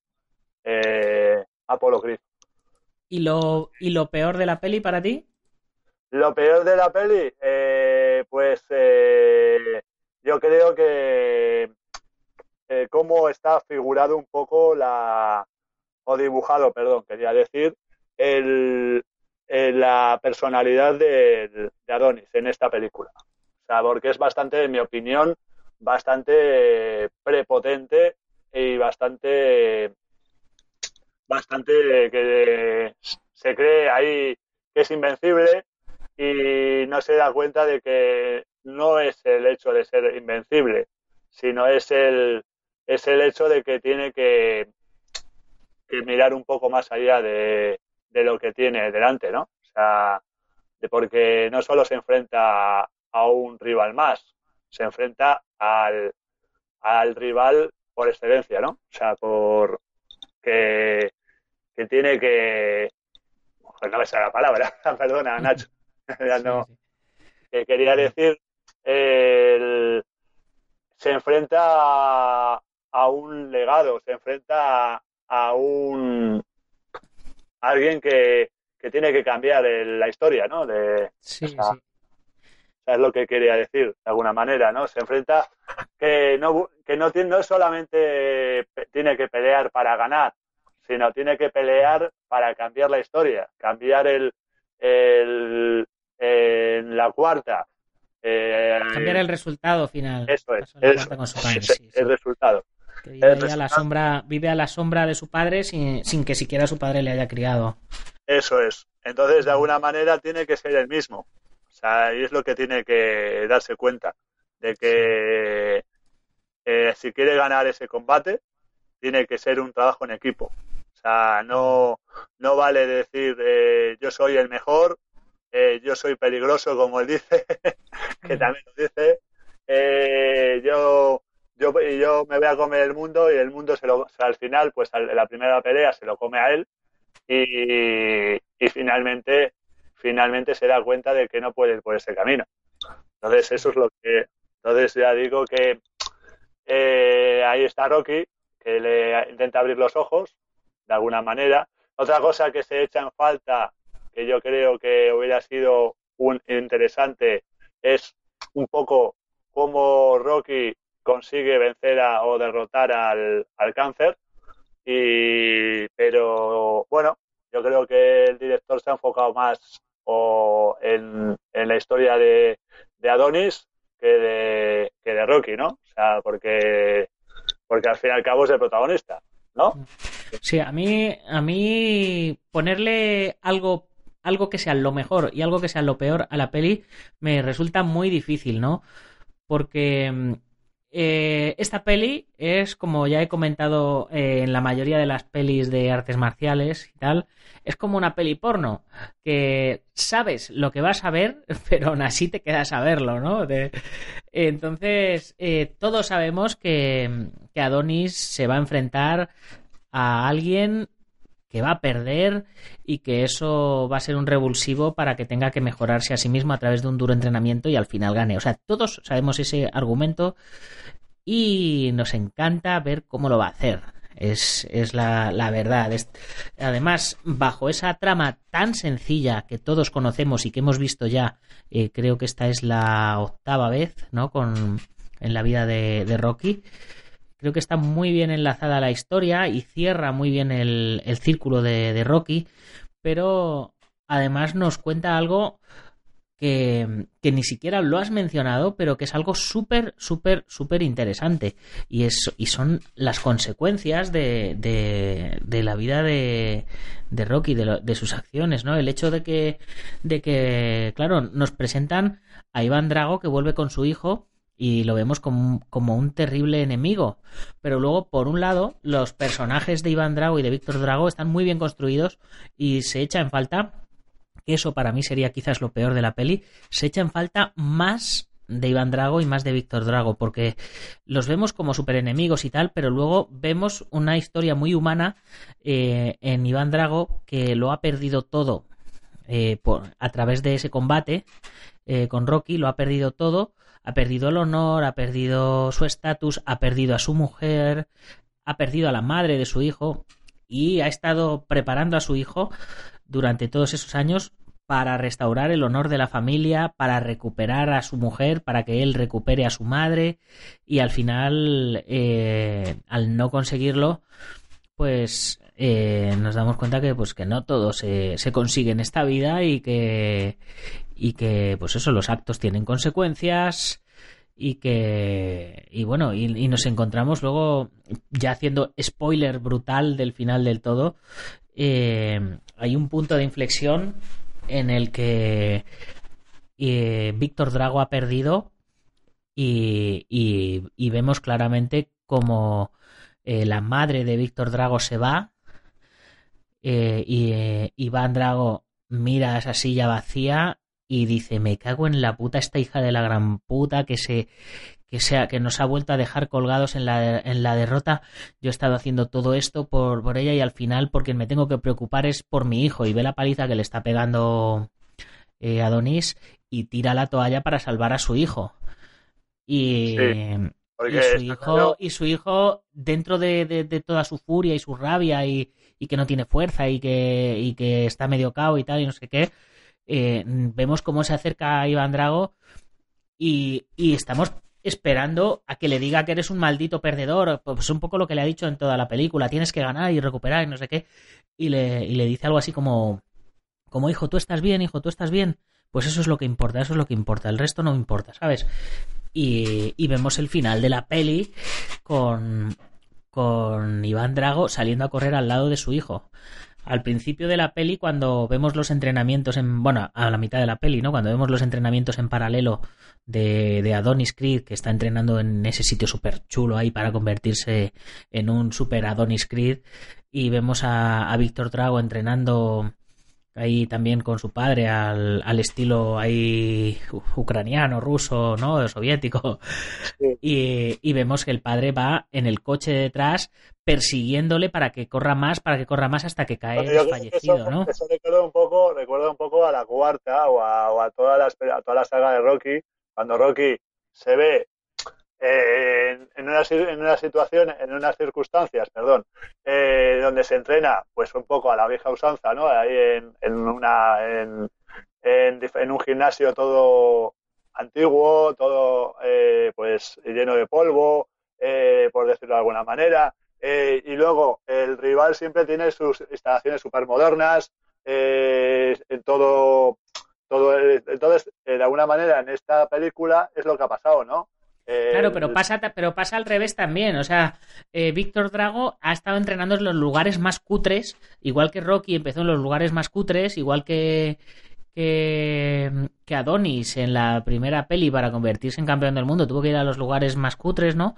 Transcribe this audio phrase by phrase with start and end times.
[0.65, 2.19] eh, Apolo Creed.
[3.09, 5.29] ¿Y lo, ¿Y lo peor de la peli para ti?
[6.11, 9.83] Lo peor de la peli, eh, pues eh,
[10.23, 11.73] yo creo que
[12.69, 15.47] eh, cómo está figurado un poco la,
[16.05, 17.75] o dibujado, perdón, quería decir,
[18.17, 19.04] el,
[19.49, 23.11] el- la personalidad de, de Adonis en esta película.
[23.17, 25.35] O sea, porque es bastante, en mi opinión,
[25.79, 28.17] bastante prepotente
[28.53, 29.93] y bastante,
[31.27, 31.73] bastante
[32.11, 32.95] que
[33.33, 34.37] se cree ahí
[34.75, 35.65] que es invencible
[36.17, 40.87] y no se da cuenta de que no es el hecho de ser invencible,
[41.31, 42.45] sino es el,
[42.87, 44.69] es el hecho de que tiene que,
[45.89, 47.81] que mirar un poco más allá de,
[48.15, 49.43] de lo que tiene delante, ¿no?
[49.43, 50.23] O sea,
[50.81, 52.81] de porque no solo se enfrenta
[53.13, 54.35] a un rival más,
[54.71, 56.15] se enfrenta al,
[56.81, 58.71] al rival por excelencia, ¿no?
[58.71, 59.81] O sea, por
[60.41, 61.11] que,
[61.77, 62.91] que tiene que...
[63.81, 65.67] Pues no me sale la palabra, perdona, Nacho.
[66.21, 66.67] Ya no,
[67.51, 68.39] que quería decir,
[68.85, 70.05] el-
[70.99, 72.61] se enfrenta a,
[72.93, 76.44] a un legado, se enfrenta a, a un
[77.69, 80.67] alguien que, que tiene que cambiar el- la historia, ¿no?
[80.67, 81.81] De, Sí, o sea, sí.
[82.87, 84.87] es lo que quería decir, de alguna manera, ¿no?
[84.87, 85.49] Se enfrenta
[85.99, 90.35] que no, que no, tiene, no solamente tiene que pelear para ganar,
[90.87, 94.33] sino tiene que pelear para cambiar la historia, cambiar el,
[94.81, 95.87] el
[96.97, 97.67] la cuarta.
[98.23, 100.25] eh, Cambiar el resultado final.
[100.29, 102.01] Eso es, padre, ese- sí, sí.
[102.01, 102.65] el resultado.
[103.05, 106.35] Que vive, a la sombra, vive a la sombra de su padre sin, sin que
[106.35, 107.77] siquiera su padre le haya criado.
[108.27, 108.87] Eso es.
[109.05, 111.27] Entonces, de alguna manera, tiene que ser el mismo.
[111.69, 114.15] O sea, y es lo que tiene que darse cuenta.
[114.59, 115.85] De que
[116.65, 118.41] eh, si quiere ganar ese combate,
[119.01, 120.47] tiene que ser un trabajo en equipo.
[120.47, 122.01] O sea, no,
[122.39, 124.99] no vale decir eh, yo soy el mejor,
[125.53, 127.45] eh, yo soy peligroso, como él dice,
[128.23, 129.21] que también lo dice.
[129.67, 130.63] eh,
[131.57, 134.35] yo, yo, yo me voy a comer el mundo y el mundo se lo, al
[134.37, 136.67] final, pues al- la primera pelea se lo come a él
[137.29, 139.53] y, y finalmente
[139.97, 142.45] finalmente se da cuenta de que no puede ir por ese camino.
[143.17, 144.27] Entonces eso es lo que
[144.63, 145.81] entonces ya digo que
[146.67, 148.25] eh, ahí está Rocky
[148.61, 150.35] que le intenta abrir los ojos
[150.87, 151.69] de alguna manera.
[151.97, 153.73] Otra cosa que se echa en falta
[154.13, 157.45] que yo creo que hubiera sido un interesante
[157.83, 158.15] es
[158.55, 159.17] un poco
[159.51, 164.19] cómo Rocky consigue vencer a, o derrotar al, al cáncer
[164.85, 167.17] y pero bueno
[167.53, 172.59] yo creo que el director se ha enfocado más o en, en la historia de,
[172.99, 173.69] de Adonis
[174.01, 175.69] que de, que de Rocky, ¿no?
[175.69, 177.09] O sea, porque,
[177.67, 179.23] porque al fin y al cabo es el protagonista,
[179.55, 179.87] ¿no?
[180.41, 183.87] Sí, a mí, a mí ponerle algo,
[184.23, 186.85] algo que sea lo mejor y algo que sea lo peor a la peli
[187.21, 188.83] me resulta muy difícil, ¿no?
[189.47, 190.37] Porque
[190.97, 195.69] eh, esta peli es, como ya he comentado eh, en la mayoría de las pelis
[195.69, 197.27] de artes marciales y tal,
[197.65, 198.85] es como una peli porno,
[199.25, 203.45] que sabes lo que vas a ver, pero aún así te quedas a verlo, ¿no?
[204.31, 209.31] entonces, eh, todos sabemos que, que Adonis se va a enfrentar
[209.91, 210.89] a alguien
[211.55, 212.47] que va a perder
[212.85, 216.29] y que eso va a ser un revulsivo para que tenga que mejorarse a sí
[216.29, 218.37] mismo a través de un duro entrenamiento y al final gane.
[218.37, 220.35] O sea, todos sabemos ese argumento
[221.25, 223.83] y nos encanta ver cómo lo va a hacer.
[224.17, 225.93] Es, la, verdad.
[226.59, 231.39] además, bajo esa trama tan sencilla que todos conocemos y que hemos visto ya,
[231.71, 234.33] eh, creo que esta es la octava vez, ¿no?
[234.33, 234.81] Con,
[235.21, 236.65] en la vida de Rocky.
[237.45, 242.03] Creo que está muy bien enlazada la historia y cierra muy bien el, círculo de,
[242.03, 242.47] Rocky,
[243.03, 243.75] pero
[244.09, 245.61] además nos cuenta algo
[246.39, 251.55] que, ni siquiera lo has mencionado, pero que es algo súper, súper, súper interesante.
[251.87, 256.65] Y, es, y son las consecuencias de, de, la vida de,
[257.11, 258.75] de Rocky, de, de, sus acciones, ¿no?
[258.75, 259.59] El hecho de que,
[260.03, 262.23] de que, claro, nos presentan
[262.55, 266.63] a Iván Drago que vuelve con su hijo y lo vemos como, como, un terrible
[266.63, 267.19] enemigo.
[267.61, 271.29] Pero luego, por un lado, los personajes de Iván Drago y de Víctor Drago están
[271.29, 272.19] muy bien construidos
[272.57, 273.73] y se echa en falta,
[274.47, 277.53] que eso para mí sería quizás lo peor de la peli, se echa en falta
[277.57, 280.57] más de Iván Drago y más de Víctor Drago, porque
[281.07, 285.17] los vemos como superenemigos y tal, pero luego vemos una historia muy humana
[285.63, 288.65] eh, en Iván Drago que lo ha perdido todo
[289.27, 291.25] eh, por, a través de ese combate
[291.87, 293.53] eh, con Rocky, lo ha perdido todo
[293.85, 297.89] ha perdido el honor, ha perdido su estatus, ha perdido a su mujer,
[298.45, 300.07] ha perdido a la madre de su hijo
[300.49, 302.51] y ha estado preparando a su hijo
[303.07, 304.33] durante todos esos años
[304.67, 308.95] para restaurar el honor de la familia, para recuperar a su mujer, para que él
[308.95, 310.19] recupere a su madre
[310.65, 314.01] y al final, eh, al no conseguirlo,
[314.75, 319.05] pues eh, nos damos cuenta que pues que no todo se, se consigue en esta
[319.05, 320.39] vida y que
[320.95, 323.83] y que pues eso los actos tienen consecuencias
[324.37, 327.71] y que y bueno y, nos encontramos luego
[328.11, 330.97] ya haciendo spoiler brutal del final del todo
[331.55, 333.95] eh, hay un punto de inflexión
[334.49, 335.65] en el que
[336.59, 338.51] eh, Víctor Drago ha perdido
[339.37, 342.71] y, y, vemos claramente como
[343.25, 345.33] eh, la madre de Víctor Drago se va
[346.63, 352.59] y Iván Drago mira esa silla vacía y dice, me cago en la puta esta
[352.59, 354.29] hija de la gran puta que se
[354.91, 358.03] que sea que nos ha vuelto a dejar colgados en la, en la derrota.
[358.41, 361.49] Yo he estado haciendo todo esto por, por ella y al final porque me tengo
[361.49, 364.71] que preocupar es por mi hijo y ve la paliza que le está pegando
[365.41, 366.17] eh, Adonis
[366.49, 368.53] y tira la toalla para salvar a su hijo.
[369.47, 374.75] Y, y su hijo, y su hijo dentro de, de, toda su furia y su
[374.75, 378.65] rabia y, y, que no tiene fuerza y que, y que está medio cao y
[378.65, 379.31] tal y no sé qué,
[379.87, 382.35] eh, vemos cómo se acerca a Iván Drago
[383.19, 387.99] y, estamos esperando a que le diga que eres un maldito perdedor, pues un poco
[387.99, 390.47] lo que le ha dicho en toda la película, tienes que ganar y recuperar y
[390.47, 390.87] no sé qué,
[391.37, 393.03] y le, y le dice algo así como,
[393.69, 395.39] como hijo, tú estás bien, hijo, tú estás bien,
[395.71, 398.15] pues eso es lo que importa, eso es lo que importa, el resto no importa,
[398.15, 398.47] ¿sabes?
[399.13, 401.35] Y, y vemos el final de la peli
[401.83, 402.57] con,
[403.11, 406.11] con Iván Drago saliendo a correr al lado de su hijo
[406.65, 409.63] al principio de la peli, cuando vemos los entrenamientos en.
[409.63, 410.91] Bueno, a la mitad de la peli, ¿no?
[410.91, 412.61] Cuando vemos los entrenamientos en paralelo
[413.07, 417.73] de, de Adonis Creed, que está entrenando en ese sitio súper chulo ahí para convertirse
[418.11, 419.61] en un super Adonis Creed,
[420.11, 422.73] y vemos a, a Víctor Drago entrenando
[423.35, 426.79] ahí también con su padre al, al estilo ahí
[427.17, 428.67] ucraniano, ruso, ¿no?
[428.69, 429.41] Soviético.
[430.21, 433.31] Y, y, vemos que el padre va en el coche detrás
[433.65, 437.63] persiguiéndole para que corra más, para que corra más hasta que cae fallecido, ¿no?
[437.69, 441.19] Eso recuerda un poco, recuerda un poco a la cuarta o a, o a toda
[441.19, 442.61] la, a toda la saga de Rocky,
[442.95, 443.57] cuando Rocky
[443.93, 444.47] se ve
[445.25, 449.05] en, una, en una situación, en unas circunstancias, perdón,
[449.45, 452.47] eh, donde se entrena, pues un poco a la vieja usanza, ¿no?
[452.47, 454.51] Ahí en, en una, en,
[455.03, 457.15] en, un gimnasio todo
[457.55, 463.15] antiguo, todo eh, pues lleno de polvo, eh, por decirlo de alguna manera.
[463.85, 467.53] Y luego el rival siempre tiene sus instalaciones súper modernas,
[467.85, 469.79] en todo,
[470.29, 474.29] todo, entonces de alguna manera en esta película es lo que ha pasado, ¿no?
[474.67, 476.97] Claro, pero pasa, pero pasa al revés también.
[476.97, 477.39] O sea,
[477.73, 482.23] eh, Víctor Drago ha estado entrenando en los lugares más cutres, igual que Rocky empezó
[482.23, 484.19] en los lugares más cutres, igual que,
[484.75, 485.71] que,
[486.07, 489.57] que Adonis en la primera peli para convertirse en campeón del mundo tuvo que ir
[489.57, 490.97] a los lugares más cutres, ¿no?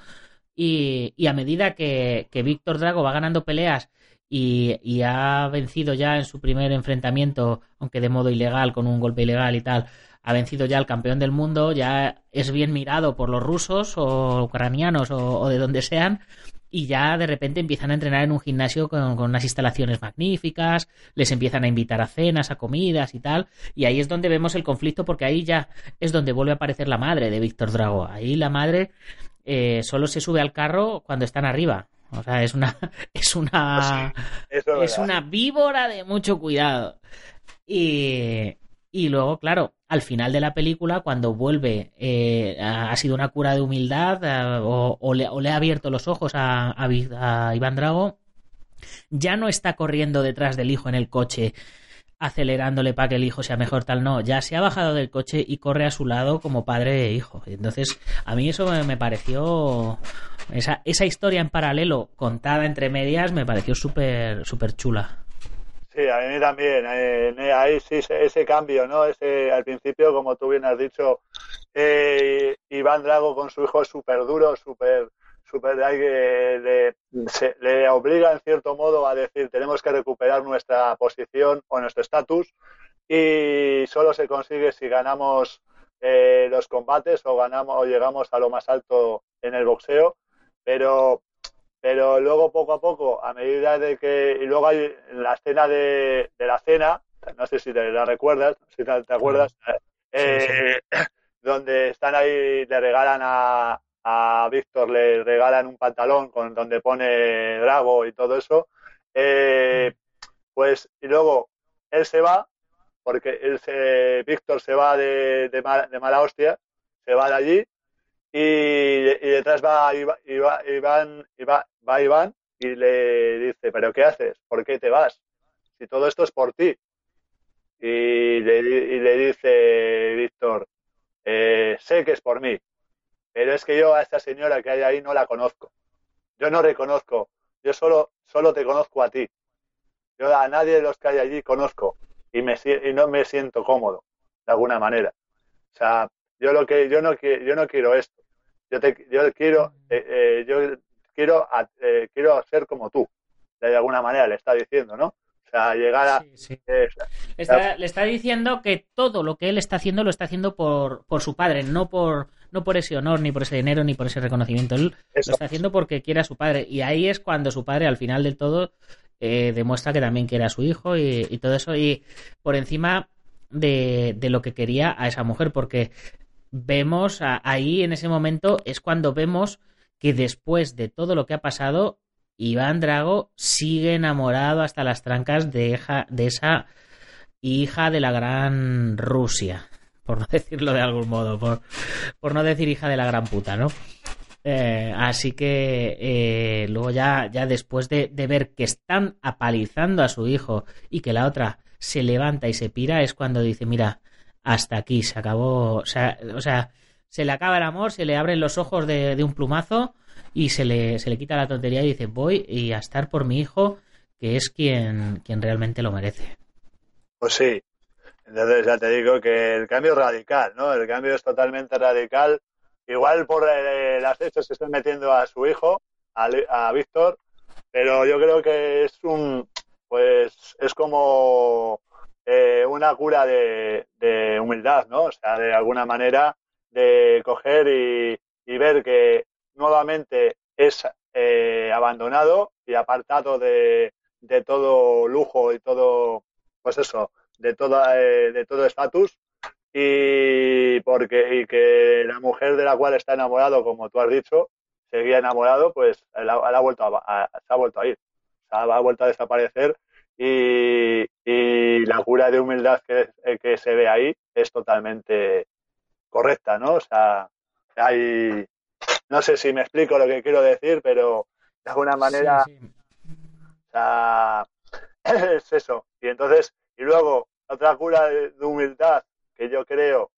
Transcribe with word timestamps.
Y, 0.56 1.12
y 1.16 1.26
a 1.26 1.34
medida 1.34 1.74
que, 1.74 2.28
que 2.30 2.42
Víctor 2.42 2.78
Drago 2.78 3.02
va 3.02 3.12
ganando 3.12 3.44
peleas 3.44 3.90
y, 4.28 4.80
y, 4.82 5.02
ha 5.02 5.46
vencido 5.48 5.94
ya 5.94 6.16
en 6.16 6.24
su 6.24 6.40
primer 6.40 6.72
enfrentamiento, 6.72 7.60
aunque 7.78 8.00
de 8.00 8.08
modo 8.08 8.30
ilegal, 8.30 8.72
con 8.72 8.86
un 8.86 8.98
golpe 8.98 9.22
ilegal 9.22 9.54
y 9.54 9.60
tal, 9.60 9.86
ha 10.22 10.32
vencido 10.32 10.66
ya 10.66 10.78
al 10.78 10.86
campeón 10.86 11.20
del 11.20 11.30
mundo, 11.30 11.72
ya 11.72 12.22
es 12.32 12.50
bien 12.50 12.72
mirado 12.72 13.14
por 13.14 13.28
los 13.28 13.42
rusos 13.42 13.96
o 13.96 14.42
ucranianos 14.44 15.10
o, 15.12 15.40
o 15.40 15.48
de 15.48 15.58
donde 15.58 15.82
sean, 15.82 16.20
y 16.70 16.86
ya 16.86 17.16
de 17.16 17.26
repente 17.26 17.60
empiezan 17.60 17.90
a 17.90 17.94
entrenar 17.94 18.24
en 18.24 18.32
un 18.32 18.40
gimnasio 18.40 18.88
con, 18.88 19.14
con, 19.16 19.30
unas 19.30 19.44
instalaciones 19.44 20.02
magníficas, 20.02 20.88
les 21.14 21.30
empiezan 21.30 21.64
a 21.64 21.68
invitar 21.68 22.00
a 22.00 22.06
cenas, 22.06 22.50
a 22.50 22.56
comidas 22.56 23.14
y 23.14 23.20
tal, 23.20 23.46
y 23.74 23.84
ahí 23.84 24.00
es 24.00 24.08
donde 24.08 24.28
vemos 24.28 24.54
el 24.56 24.64
conflicto 24.64 25.04
porque 25.04 25.24
ahí 25.24 25.44
ya 25.44 25.68
es 26.00 26.12
donde 26.12 26.32
vuelve 26.32 26.52
a 26.52 26.56
aparecer 26.56 26.88
la 26.88 26.98
madre 26.98 27.30
de 27.30 27.40
Víctor 27.40 27.70
Drago. 27.70 28.06
Ahí 28.06 28.34
la 28.34 28.50
madre 28.50 28.90
eh, 29.46 29.82
solo 29.82 30.08
se 30.08 30.20
sube 30.20 30.40
al 30.40 30.52
carro 30.52 31.02
cuando 31.06 31.24
están 31.24 31.44
arriba. 31.44 31.88
O 32.10 32.22
sea, 32.22 32.42
es 32.42 32.54
una 32.54 32.76
es 33.14 33.34
una 33.36 34.12
sí, 34.50 34.60
es 34.82 34.98
una 34.98 35.20
víbora 35.20 35.88
de 35.88 36.04
mucho 36.04 36.38
cuidado. 36.38 36.98
Y, 37.66 38.56
y 38.90 39.08
luego, 39.08 39.38
claro, 39.38 39.74
al 39.88 40.02
final 40.02 40.32
de 40.32 40.40
la 40.40 40.54
película, 40.54 41.00
cuando 41.00 41.34
vuelve, 41.34 41.92
eh, 41.96 42.56
ha 42.60 42.94
sido 42.96 43.14
una 43.14 43.28
cura 43.28 43.54
de 43.54 43.60
humildad 43.60 44.24
eh, 44.24 44.60
o, 44.62 44.98
o, 45.00 45.14
le, 45.14 45.28
o, 45.28 45.40
le, 45.40 45.50
ha 45.50 45.56
abierto 45.56 45.90
los 45.90 46.08
ojos 46.08 46.34
a, 46.34 46.70
a, 46.70 47.48
a, 47.48 47.54
Iván 47.56 47.76
Drago, 47.76 48.18
ya 49.10 49.36
no 49.36 49.48
está 49.48 49.74
corriendo 49.74 50.22
detrás 50.22 50.56
del 50.56 50.70
hijo 50.70 50.88
en 50.88 50.94
el 50.94 51.08
coche, 51.08 51.54
acelerándole 52.18 52.94
para 52.94 53.08
que 53.08 53.16
el 53.16 53.24
hijo 53.24 53.42
sea 53.42 53.56
mejor, 53.56 53.84
tal, 53.84 54.02
no, 54.02 54.20
ya 54.20 54.40
se 54.40 54.56
ha 54.56 54.60
bajado 54.60 54.94
del 54.94 55.10
coche 55.10 55.44
y 55.46 55.58
corre 55.58 55.84
a 55.84 55.90
su 55.90 56.06
lado 56.06 56.40
como 56.40 56.64
padre 56.64 57.06
e 57.06 57.12
hijo. 57.12 57.42
Entonces, 57.46 58.00
a 58.24 58.34
mí 58.34 58.48
eso 58.48 58.66
me, 58.84 58.96
pareció, 58.96 59.98
esa, 60.52 60.80
esa 60.84 61.04
historia 61.04 61.40
en 61.40 61.50
paralelo 61.50 62.08
contada 62.16 62.64
entre 62.64 62.88
medias, 62.88 63.32
me 63.32 63.44
pareció 63.44 63.74
súper 63.74 64.44
súper 64.44 64.74
chula. 64.74 65.26
Sí, 65.96 66.06
a 66.08 66.18
mí 66.28 66.38
también. 66.38 66.84
Eh, 66.86 67.52
ahí 67.52 67.80
sí, 67.80 68.00
ese 68.08 68.44
cambio, 68.44 68.86
¿no? 68.86 69.06
Ese, 69.06 69.50
al 69.50 69.64
principio, 69.64 70.12
como 70.12 70.36
tú 70.36 70.50
bien 70.50 70.66
has 70.66 70.76
dicho, 70.76 71.20
eh, 71.72 72.54
Iván 72.68 73.02
Drago 73.02 73.34
con 73.34 73.48
su 73.48 73.64
hijo 73.64 73.80
es 73.80 73.88
súper 73.88 74.18
duro, 74.26 74.54
súper 74.56 75.08
super, 75.46 75.76
le, 75.76 76.58
le, 76.58 76.96
se, 77.28 77.56
le, 77.60 77.88
obliga 77.88 78.32
en 78.32 78.40
cierto 78.40 78.76
modo 78.76 79.06
a 79.06 79.14
decir 79.14 79.48
tenemos 79.48 79.82
que 79.82 79.92
recuperar 79.92 80.42
nuestra 80.42 80.96
posición 80.96 81.62
o 81.68 81.80
nuestro 81.80 82.02
estatus 82.02 82.52
y 83.08 83.84
solo 83.86 84.12
se 84.12 84.26
consigue 84.26 84.72
si 84.72 84.88
ganamos 84.88 85.62
eh, 86.00 86.48
los 86.50 86.68
combates 86.68 87.24
o 87.24 87.36
ganamos 87.36 87.76
o 87.78 87.84
llegamos 87.84 88.28
a 88.32 88.38
lo 88.38 88.50
más 88.50 88.68
alto 88.68 89.22
en 89.40 89.54
el 89.54 89.64
boxeo 89.64 90.16
pero 90.64 91.22
pero 91.80 92.18
luego 92.18 92.50
poco 92.50 92.72
a 92.72 92.80
poco, 92.80 93.24
a 93.24 93.32
medida 93.32 93.78
de 93.78 93.96
que, 93.96 94.36
y 94.42 94.46
luego 94.46 94.66
hay 94.66 94.92
la 95.12 95.34
escena 95.34 95.68
de, 95.68 96.32
de 96.36 96.46
la 96.46 96.58
cena, 96.58 97.00
no 97.36 97.46
sé 97.46 97.60
si 97.60 97.72
te 97.72 97.92
la 97.92 98.04
recuerdas, 98.04 98.56
si 98.76 98.82
te, 98.82 99.04
te 99.04 99.14
acuerdas, 99.14 99.54
eh, 100.10 100.80
sí, 100.90 100.98
sí. 100.98 101.04
donde 101.42 101.90
están 101.90 102.16
ahí, 102.16 102.66
le 102.66 102.80
regalan 102.80 103.20
a, 103.22 103.80
a 104.08 104.48
Víctor, 104.52 104.88
le 104.88 105.24
regalan 105.24 105.66
un 105.66 105.76
pantalón 105.76 106.30
con 106.30 106.54
donde 106.54 106.80
pone 106.80 107.58
Drago 107.58 108.06
y 108.06 108.12
todo 108.12 108.36
eso, 108.38 108.68
eh, 109.12 109.94
pues, 110.54 110.88
y 111.00 111.08
luego 111.08 111.50
él 111.90 112.06
se 112.06 112.20
va, 112.20 112.48
porque 113.02 113.30
él 113.42 113.58
se, 113.58 114.22
Víctor 114.24 114.60
se 114.60 114.74
va 114.74 114.96
de, 114.96 115.48
de, 115.48 115.88
de 115.90 116.00
mala 116.00 116.20
hostia, 116.22 116.56
se 117.04 117.14
va 117.14 117.28
de 117.28 117.34
allí, 117.34 117.64
y, 118.32 118.38
y, 119.26 119.30
detrás 119.30 119.64
va, 119.64 119.92
Iván, 119.92 120.16
Iván, 120.24 121.26
Iván, 121.38 121.64
va 121.88 122.02
Iván 122.02 122.34
y 122.60 122.76
le 122.76 123.38
dice, 123.40 123.72
pero 123.72 123.92
¿qué 123.92 124.04
haces? 124.04 124.38
¿Por 124.46 124.64
qué 124.64 124.78
te 124.78 124.88
vas? 124.88 125.20
Si 125.78 125.88
todo 125.88 126.06
esto 126.06 126.22
es 126.22 126.30
por 126.30 126.52
ti. 126.52 126.76
Y 127.80 128.40
le, 128.40 128.58
y 128.60 129.00
le 129.00 129.16
dice 129.16 130.14
Víctor, 130.16 130.68
eh, 131.24 131.76
sé 131.80 132.04
que 132.04 132.12
es 132.12 132.20
por 132.20 132.40
mí, 132.40 132.56
pero 133.36 133.52
es 133.52 133.66
que 133.66 133.78
yo 133.78 133.94
a 133.94 134.00
esta 134.00 134.18
señora 134.18 134.62
que 134.62 134.70
hay 134.70 134.80
ahí 134.80 135.02
no 135.02 135.12
la 135.12 135.26
conozco. 135.26 135.70
Yo 136.38 136.50
no 136.50 136.62
reconozco, 136.62 137.28
yo 137.62 137.74
solo, 137.74 138.12
solo 138.24 138.54
te 138.54 138.64
conozco 138.64 139.02
a 139.02 139.10
ti. 139.10 139.28
Yo 140.18 140.34
a 140.34 140.48
nadie 140.48 140.76
de 140.76 140.80
los 140.80 140.96
que 140.96 141.08
hay 141.08 141.18
allí 141.18 141.42
conozco 141.42 141.98
y, 142.32 142.40
me, 142.40 142.54
y 142.64 142.94
no 142.94 143.08
me 143.08 143.26
siento 143.26 143.62
cómodo, 143.62 144.04
de 144.46 144.52
alguna 144.52 144.78
manera. 144.78 145.12
O 145.74 145.76
sea, 145.76 146.08
yo 146.40 146.54
lo 146.54 146.64
que 146.64 146.88
yo 146.88 147.02
no 147.02 147.12
yo 147.20 147.54
no 147.54 147.66
quiero 147.66 147.94
esto 147.94 148.22
yo 148.70 148.80
te 148.80 149.06
yo 149.10 149.30
quiero 149.34 149.74
eh, 149.90 150.04
eh, 150.08 150.44
yo 150.48 150.78
quiero 151.14 151.46
eh, 151.82 152.08
quiero 152.14 152.42
ser 152.44 152.66
como 152.66 152.88
tú 152.88 153.06
de 153.60 153.76
alguna 153.76 154.00
manera 154.00 154.26
le 154.26 154.36
está 154.36 154.54
diciendo 154.54 154.96
no 154.96 155.06
o 155.06 155.50
sea 155.50 155.74
llegar 155.74 156.08
a 156.08 156.20
sí, 156.20 156.36
sí. 156.36 156.60
Eh, 156.66 156.88
está, 157.36 157.76
le 157.76 157.86
está 157.86 158.02
diciendo 158.04 158.60
que 158.62 158.86
todo 158.94 159.22
lo 159.22 159.36
que 159.36 159.48
él 159.48 159.58
está 159.58 159.76
haciendo 159.76 160.04
lo 160.04 160.10
está 160.10 160.24
haciendo 160.24 160.56
por 160.56 161.04
por 161.06 161.22
su 161.22 161.34
padre 161.34 161.62
no 161.62 161.88
por 161.88 162.28
no 162.50 162.64
por 162.64 162.76
ese 162.76 162.96
honor 162.96 163.20
ni 163.20 163.32
por 163.32 163.42
ese 163.42 163.56
dinero 163.56 163.84
ni 163.84 163.94
por 163.94 164.06
ese 164.06 164.20
reconocimiento. 164.20 164.74
Él 164.74 164.94
Eso. 165.14 165.30
lo 165.30 165.34
está 165.34 165.44
haciendo 165.46 165.72
porque 165.72 166.02
quiere 166.02 166.20
a 166.20 166.24
su 166.24 166.36
padre. 166.36 166.66
Y 166.68 166.80
ahí 166.80 167.08
es 167.08 167.20
cuando 167.20 167.50
su 167.50 167.64
padre 167.64 167.86
al 167.86 167.96
final 167.96 168.22
del 168.22 168.36
todo 168.36 168.72
eh, 169.20 169.52
demuestra 169.54 169.92
que 169.92 170.00
también 170.00 170.26
quiere 170.26 170.44
a 170.44 170.50
su 170.50 170.62
hijo 170.62 170.96
y, 170.96 171.26
y 171.28 171.38
todo 171.38 171.54
eso. 171.54 171.74
Y 171.74 172.02
por 172.42 172.56
encima 172.56 173.08
de, 173.50 174.14
de, 174.16 174.30
lo 174.30 174.42
que 174.42 174.54
quería 174.54 174.94
a 174.98 175.08
esa 175.08 175.22
mujer, 175.22 175.52
porque 175.52 175.90
vemos 176.50 177.22
a, 177.22 177.40
ahí 177.44 177.82
en 177.82 177.92
ese 177.92 178.08
momento 178.08 178.58
es 178.64 178.80
cuando 178.80 179.12
vemos 179.12 179.58
que 179.98 180.12
después 180.12 180.76
de 180.76 180.88
todo 180.88 181.14
lo 181.14 181.26
que 181.26 181.34
ha 181.34 181.38
pasado, 181.38 181.98
Iván 182.36 182.80
Drago 182.80 183.30
sigue 183.36 183.94
enamorado 183.94 184.62
hasta 184.62 184.84
las 184.84 185.02
trancas 185.02 185.50
de, 185.50 185.68
hija, 185.68 186.06
de 186.10 186.26
esa 186.26 186.66
hija 187.40 187.90
de 187.90 188.00
la 188.00 188.12
gran 188.12 188.98
Rusia, 188.98 189.68
por 190.06 190.20
no 190.20 190.26
decirlo 190.30 190.72
de 190.72 190.80
algún 190.80 191.08
modo, 191.08 191.38
por, 191.38 191.60
por 192.20 192.34
no 192.34 192.42
decir 192.42 192.68
hija 192.68 192.88
de 192.88 192.96
la 192.96 193.06
gran 193.06 193.24
puta, 193.24 193.56
¿no? 193.56 193.68
Eh, 194.48 194.94
así 194.96 195.32
que 195.32 195.96
eh, 195.98 196.68
luego 196.68 196.92
ya, 196.92 197.28
ya 197.32 197.46
después 197.46 197.88
de, 197.88 198.08
ver 198.14 198.54
que 198.54 198.62
están 198.62 199.16
apalizando 199.20 200.04
a 200.04 200.08
su 200.08 200.28
hijo 200.28 200.64
y 200.88 201.00
que 201.00 201.12
la 201.12 201.26
otra 201.26 201.58
se 201.78 202.04
levanta 202.04 202.46
y 202.46 202.54
se 202.54 202.70
pira, 202.70 203.02
es 203.02 203.12
cuando 203.12 203.42
dice, 203.42 203.66
mira, 203.66 204.00
hasta 204.44 204.76
aquí, 204.76 205.02
se 205.02 205.18
acabó, 205.18 205.74
o 205.74 205.86
sea, 205.86 206.16
o 206.32 206.40
sea, 206.40 206.70
se 207.08 207.24
le 207.24 207.32
acaba 207.32 207.56
el 207.56 207.64
amor, 207.64 207.90
se 207.90 208.04
le 208.04 208.16
abren 208.16 208.38
los 208.38 208.56
ojos 208.56 208.86
de, 208.86 209.16
de 209.16 209.24
un 209.24 209.34
plumazo 209.34 209.94
y 210.32 210.50
se 210.50 210.64
le, 210.64 211.00
se 211.00 211.10
le 211.10 211.18
quita 211.18 211.34
la 211.34 211.48
tontería 211.48 211.82
y 211.82 211.88
dice, 211.88 212.06
voy 212.06 212.46
y 212.48 212.70
a 212.70 212.78
estar 212.78 213.08
por 213.08 213.24
mi 213.24 213.40
hijo, 213.40 213.78
que 214.18 214.36
es 214.36 214.50
quien, 214.50 215.22
quien 215.24 215.42
realmente 215.42 215.82
lo 215.82 215.90
merece. 215.90 216.36
Pues 217.18 217.34
sí, 217.34 217.60
entonces 218.26 218.66
ya 218.66 218.78
te 218.78 218.88
digo 218.90 219.20
que 219.20 219.56
el 219.56 219.66
cambio 219.66 219.92
es 219.92 219.98
radical, 219.98 220.52
¿no? 220.56 220.72
El 220.72 220.86
cambio 220.86 221.14
es 221.14 221.22
totalmente 221.22 221.78
radical, 221.78 222.40
igual 222.86 223.26
por 223.26 223.46
las 223.46 224.20
hechos 224.20 224.46
que 224.46 224.52
están 224.54 224.70
metiendo 224.70 225.12
a 225.12 225.26
su 225.26 225.46
hijo, 225.46 225.82
a, 226.14 226.28
a 226.48 226.72
Víctor, 226.72 227.18
pero 227.70 228.04
yo 228.06 228.18
creo 228.18 228.42
que 228.42 228.84
es 228.84 228.98
un, 229.04 229.48
pues 229.88 230.56
es 230.58 230.74
como 230.74 231.80
eh, 232.24 232.64
una 232.66 232.94
cura 232.96 233.24
de, 233.24 233.86
humildad, 234.40 234.86
¿no? 234.88 235.04
O 235.04 235.12
sea, 235.12 235.38
de 235.38 235.54
alguna 235.54 235.86
manera 235.86 236.36
de 236.70 237.22
coger 237.24 237.68
y, 237.68 238.58
ver 238.58 238.82
que 238.82 239.26
nuevamente 239.54 240.36
es 240.56 240.86
eh, 241.14 241.70
abandonado 241.72 242.52
y 242.66 242.74
apartado 242.74 243.38
de, 243.38 243.92
todo 244.44 245.06
lujo 245.06 245.52
y 245.52 245.60
todo, 245.60 246.24
pues 246.62 246.78
eso, 246.78 247.10
de 247.38 247.54
todo 247.54 247.82
eh, 247.94 248.32
de 248.32 248.46
todo 248.46 248.66
estatus 248.66 249.18
y 249.72 250.80
porque 250.80 251.40
y 251.40 251.46
que 251.46 252.04
la 252.06 252.20
mujer 252.20 252.56
de 252.56 252.64
la 252.64 252.76
cual 252.76 252.94
está 252.94 253.14
enamorado, 253.14 253.62
como 253.62 253.90
tú 253.90 254.00
has 254.00 254.08
dicho, 254.10 254.48
seguía 254.90 255.18
enamorado, 255.18 255.72
pues 255.72 256.04
la, 256.14 256.24
la 256.24 256.58
ha 256.58 256.60
vuelto 256.60 256.84
a, 256.84 257.02
a, 257.24 257.28
se 257.46 257.52
ha 257.52 257.56
vuelto 257.56 257.80
a 257.80 257.86
ir, 257.86 257.98
se 258.48 258.56
ha, 258.56 258.62
ha 258.62 258.80
vuelto 258.80 259.04
a 259.04 259.08
desaparecer 259.08 259.76
y, 260.16 261.04
y, 261.24 261.84
la 261.84 262.02
cura 262.02 262.30
de 262.30 262.40
humildad 262.40 262.80
que, 262.86 263.10
que, 263.42 263.58
se 263.58 263.74
ve 263.74 263.86
ahí 263.86 264.16
es 264.34 264.50
totalmente 264.50 265.46
correcta, 266.08 266.58
¿no? 266.58 266.74
O 266.74 266.80
sea, 266.80 267.28
hay, 267.76 268.46
no 269.10 269.20
sé 269.20 269.36
si 269.36 269.52
me 269.52 269.60
explico 269.60 269.98
lo 269.98 270.06
que 270.06 270.22
quiero 270.22 270.40
decir, 270.40 270.80
pero 270.82 271.26
de 271.64 271.70
alguna 271.70 271.96
manera, 271.96 272.44
sí, 272.44 272.58
sí. 272.58 272.72
O 273.68 273.70
sea, 273.72 274.46
es 275.04 275.52
eso. 275.52 275.84
Y 276.00 276.08
entonces, 276.08 276.54
y 276.76 276.82
luego, 276.82 277.28
otra 277.48 277.76
cura 277.76 278.08
de, 278.08 278.32
humildad 278.40 279.02
que 279.34 279.48
yo 279.48 279.64
creo 279.64 280.10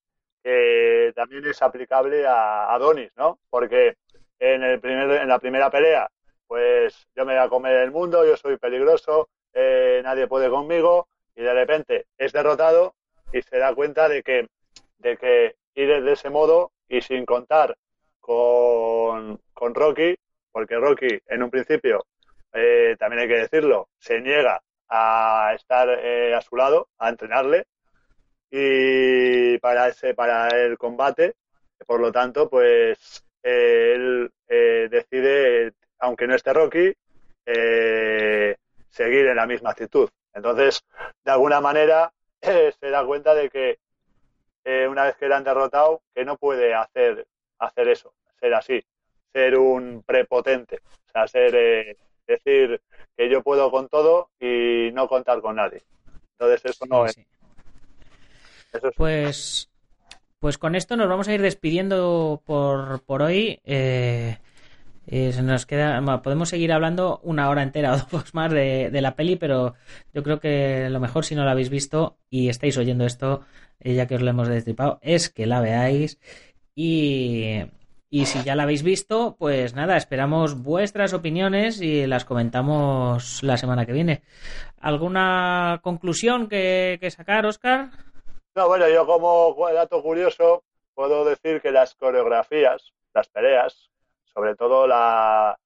que 0.42 1.12
también 1.14 1.44
es 1.46 1.60
aplicable 1.62 2.26
a, 2.26 2.72
a 2.72 2.78
Donis, 2.78 3.10
¿no? 3.16 3.38
Porque 3.50 3.96
en, 4.38 4.62
el 4.62 4.80
primer, 4.80 5.10
en 5.22 5.28
la 5.28 5.38
primera 5.38 5.70
pelea, 5.70 6.08
pues 6.46 7.06
yo 7.14 7.24
me 7.24 7.34
voy 7.34 7.42
a 7.42 7.48
comer 7.48 7.76
el 7.76 7.90
mundo, 7.90 8.24
yo 8.24 8.36
soy 8.36 8.56
peligroso, 8.56 9.28
eh, 9.52 10.00
nadie 10.02 10.26
puede 10.26 10.48
conmigo 10.48 11.08
y 11.34 11.42
de 11.42 11.52
repente 11.52 12.06
es 12.16 12.32
derrotado 12.32 12.94
y 13.32 13.42
se 13.42 13.58
da 13.58 13.74
cuenta 13.74 14.08
de 14.08 14.22
que, 14.22 14.48
de 14.98 15.16
que 15.16 15.56
ir 15.74 16.02
de 16.02 16.12
ese 16.12 16.30
modo 16.30 16.72
y 16.88 17.00
sin 17.00 17.26
contar 17.26 17.76
con, 18.20 19.40
con 19.52 19.74
Rocky, 19.74 20.16
porque 20.50 20.76
Rocky 20.76 21.20
en 21.26 21.42
un 21.42 21.50
principio, 21.50 22.04
eh, 22.52 22.96
también 22.98 23.22
hay 23.22 23.28
que 23.28 23.40
decirlo, 23.40 23.88
se 23.98 24.20
niega 24.20 24.60
a 24.88 25.52
estar 25.54 25.88
eh, 25.90 26.34
a 26.34 26.40
su 26.40 26.56
lado, 26.56 26.88
a 26.98 27.08
entrenarle, 27.08 27.66
y 28.50 29.58
para 29.58 29.88
ese, 29.88 30.14
para 30.14 30.48
el 30.48 30.78
combate, 30.78 31.34
por 31.86 32.00
lo 32.00 32.10
tanto, 32.10 32.48
pues 32.48 33.24
él 33.42 34.30
eh, 34.48 34.88
decide, 34.90 35.72
aunque 35.98 36.26
no 36.26 36.34
esté 36.34 36.52
Rocky, 36.52 36.92
eh, 37.46 38.56
seguir 38.90 39.26
en 39.26 39.36
la 39.36 39.46
misma 39.46 39.70
actitud. 39.70 40.08
Entonces, 40.32 40.82
de 41.24 41.30
alguna 41.30 41.60
manera, 41.60 42.12
se 42.40 42.90
da 42.90 43.04
cuenta 43.04 43.34
de 43.34 43.50
que 43.50 43.78
una 44.86 45.04
vez 45.04 45.16
que 45.16 45.28
le 45.28 45.34
han 45.34 45.44
derrotado, 45.44 46.02
que 46.14 46.26
no 46.26 46.36
puede 46.36 46.74
hacer, 46.74 47.26
hacer 47.58 47.88
eso, 47.88 48.12
ser 48.38 48.52
así, 48.52 48.84
ser 49.32 49.56
un 49.56 50.02
prepotente, 50.02 50.80
o 51.06 51.10
sea, 51.10 51.26
ser, 51.26 51.96
decir 52.26 52.78
que 53.18 53.28
yo 53.28 53.42
puedo 53.42 53.70
con 53.72 53.88
todo 53.88 54.30
y 54.40 54.90
no 54.92 55.08
contar 55.08 55.40
con 55.40 55.56
nadie. 55.56 55.82
Entonces, 56.38 56.64
eso 56.64 56.86
no 56.86 57.04
es. 57.04 57.18
Pues, 58.96 59.68
pues 60.38 60.56
con 60.56 60.76
esto 60.76 60.96
nos 60.96 61.08
vamos 61.08 61.26
a 61.26 61.34
ir 61.34 61.42
despidiendo 61.42 62.40
por, 62.46 63.02
por 63.02 63.22
hoy. 63.22 63.60
Eh, 63.64 64.38
eh, 65.08 65.32
se 65.32 65.42
nos 65.42 65.66
queda, 65.66 66.22
podemos 66.22 66.48
seguir 66.50 66.70
hablando 66.70 67.18
una 67.24 67.48
hora 67.48 67.64
entera 67.64 67.94
o 68.12 68.16
dos 68.18 68.34
más 68.34 68.52
de, 68.52 68.90
la 68.92 69.16
peli, 69.16 69.34
pero 69.34 69.74
yo 70.14 70.22
creo 70.22 70.38
que 70.38 70.88
lo 70.88 71.00
mejor 71.00 71.24
si 71.24 71.34
no 71.34 71.44
la 71.44 71.52
habéis 71.52 71.70
visto 71.70 72.18
y 72.30 72.48
estáis 72.48 72.78
oyendo 72.78 73.04
esto, 73.04 73.40
eh, 73.80 73.94
ya 73.94 74.06
que 74.06 74.14
os 74.14 74.22
lo 74.22 74.30
hemos 74.30 74.48
destripado, 74.48 75.00
es 75.02 75.28
que 75.28 75.46
la 75.46 75.60
veáis. 75.60 76.20
Y, 76.76 77.62
y 78.10 78.26
si 78.26 78.42
ya 78.42 78.54
la 78.54 78.62
habéis 78.62 78.82
visto, 78.82 79.36
pues 79.38 79.74
nada, 79.74 79.96
esperamos 79.96 80.62
vuestras 80.62 81.12
opiniones 81.12 81.80
y 81.82 82.06
las 82.06 82.24
comentamos 82.24 83.42
la 83.42 83.56
semana 83.58 83.84
que 83.84 83.92
viene. 83.92 84.22
¿Alguna 84.80 85.80
conclusión 85.82 86.48
que, 86.48 86.98
sacar, 87.10 87.44
Oscar? 87.44 87.90
No, 88.54 88.66
bueno, 88.66 88.88
yo 88.88 89.06
como 89.06 89.54
dato 89.72 90.02
curioso 90.02 90.64
puedo 90.94 91.24
decir 91.24 91.60
que 91.60 91.70
las 91.70 91.94
coreografías, 91.94 92.92
las 93.12 93.28
peleas, 93.28 93.90
sobre 94.32 94.54
todo 94.56 94.86
la, 94.86 95.58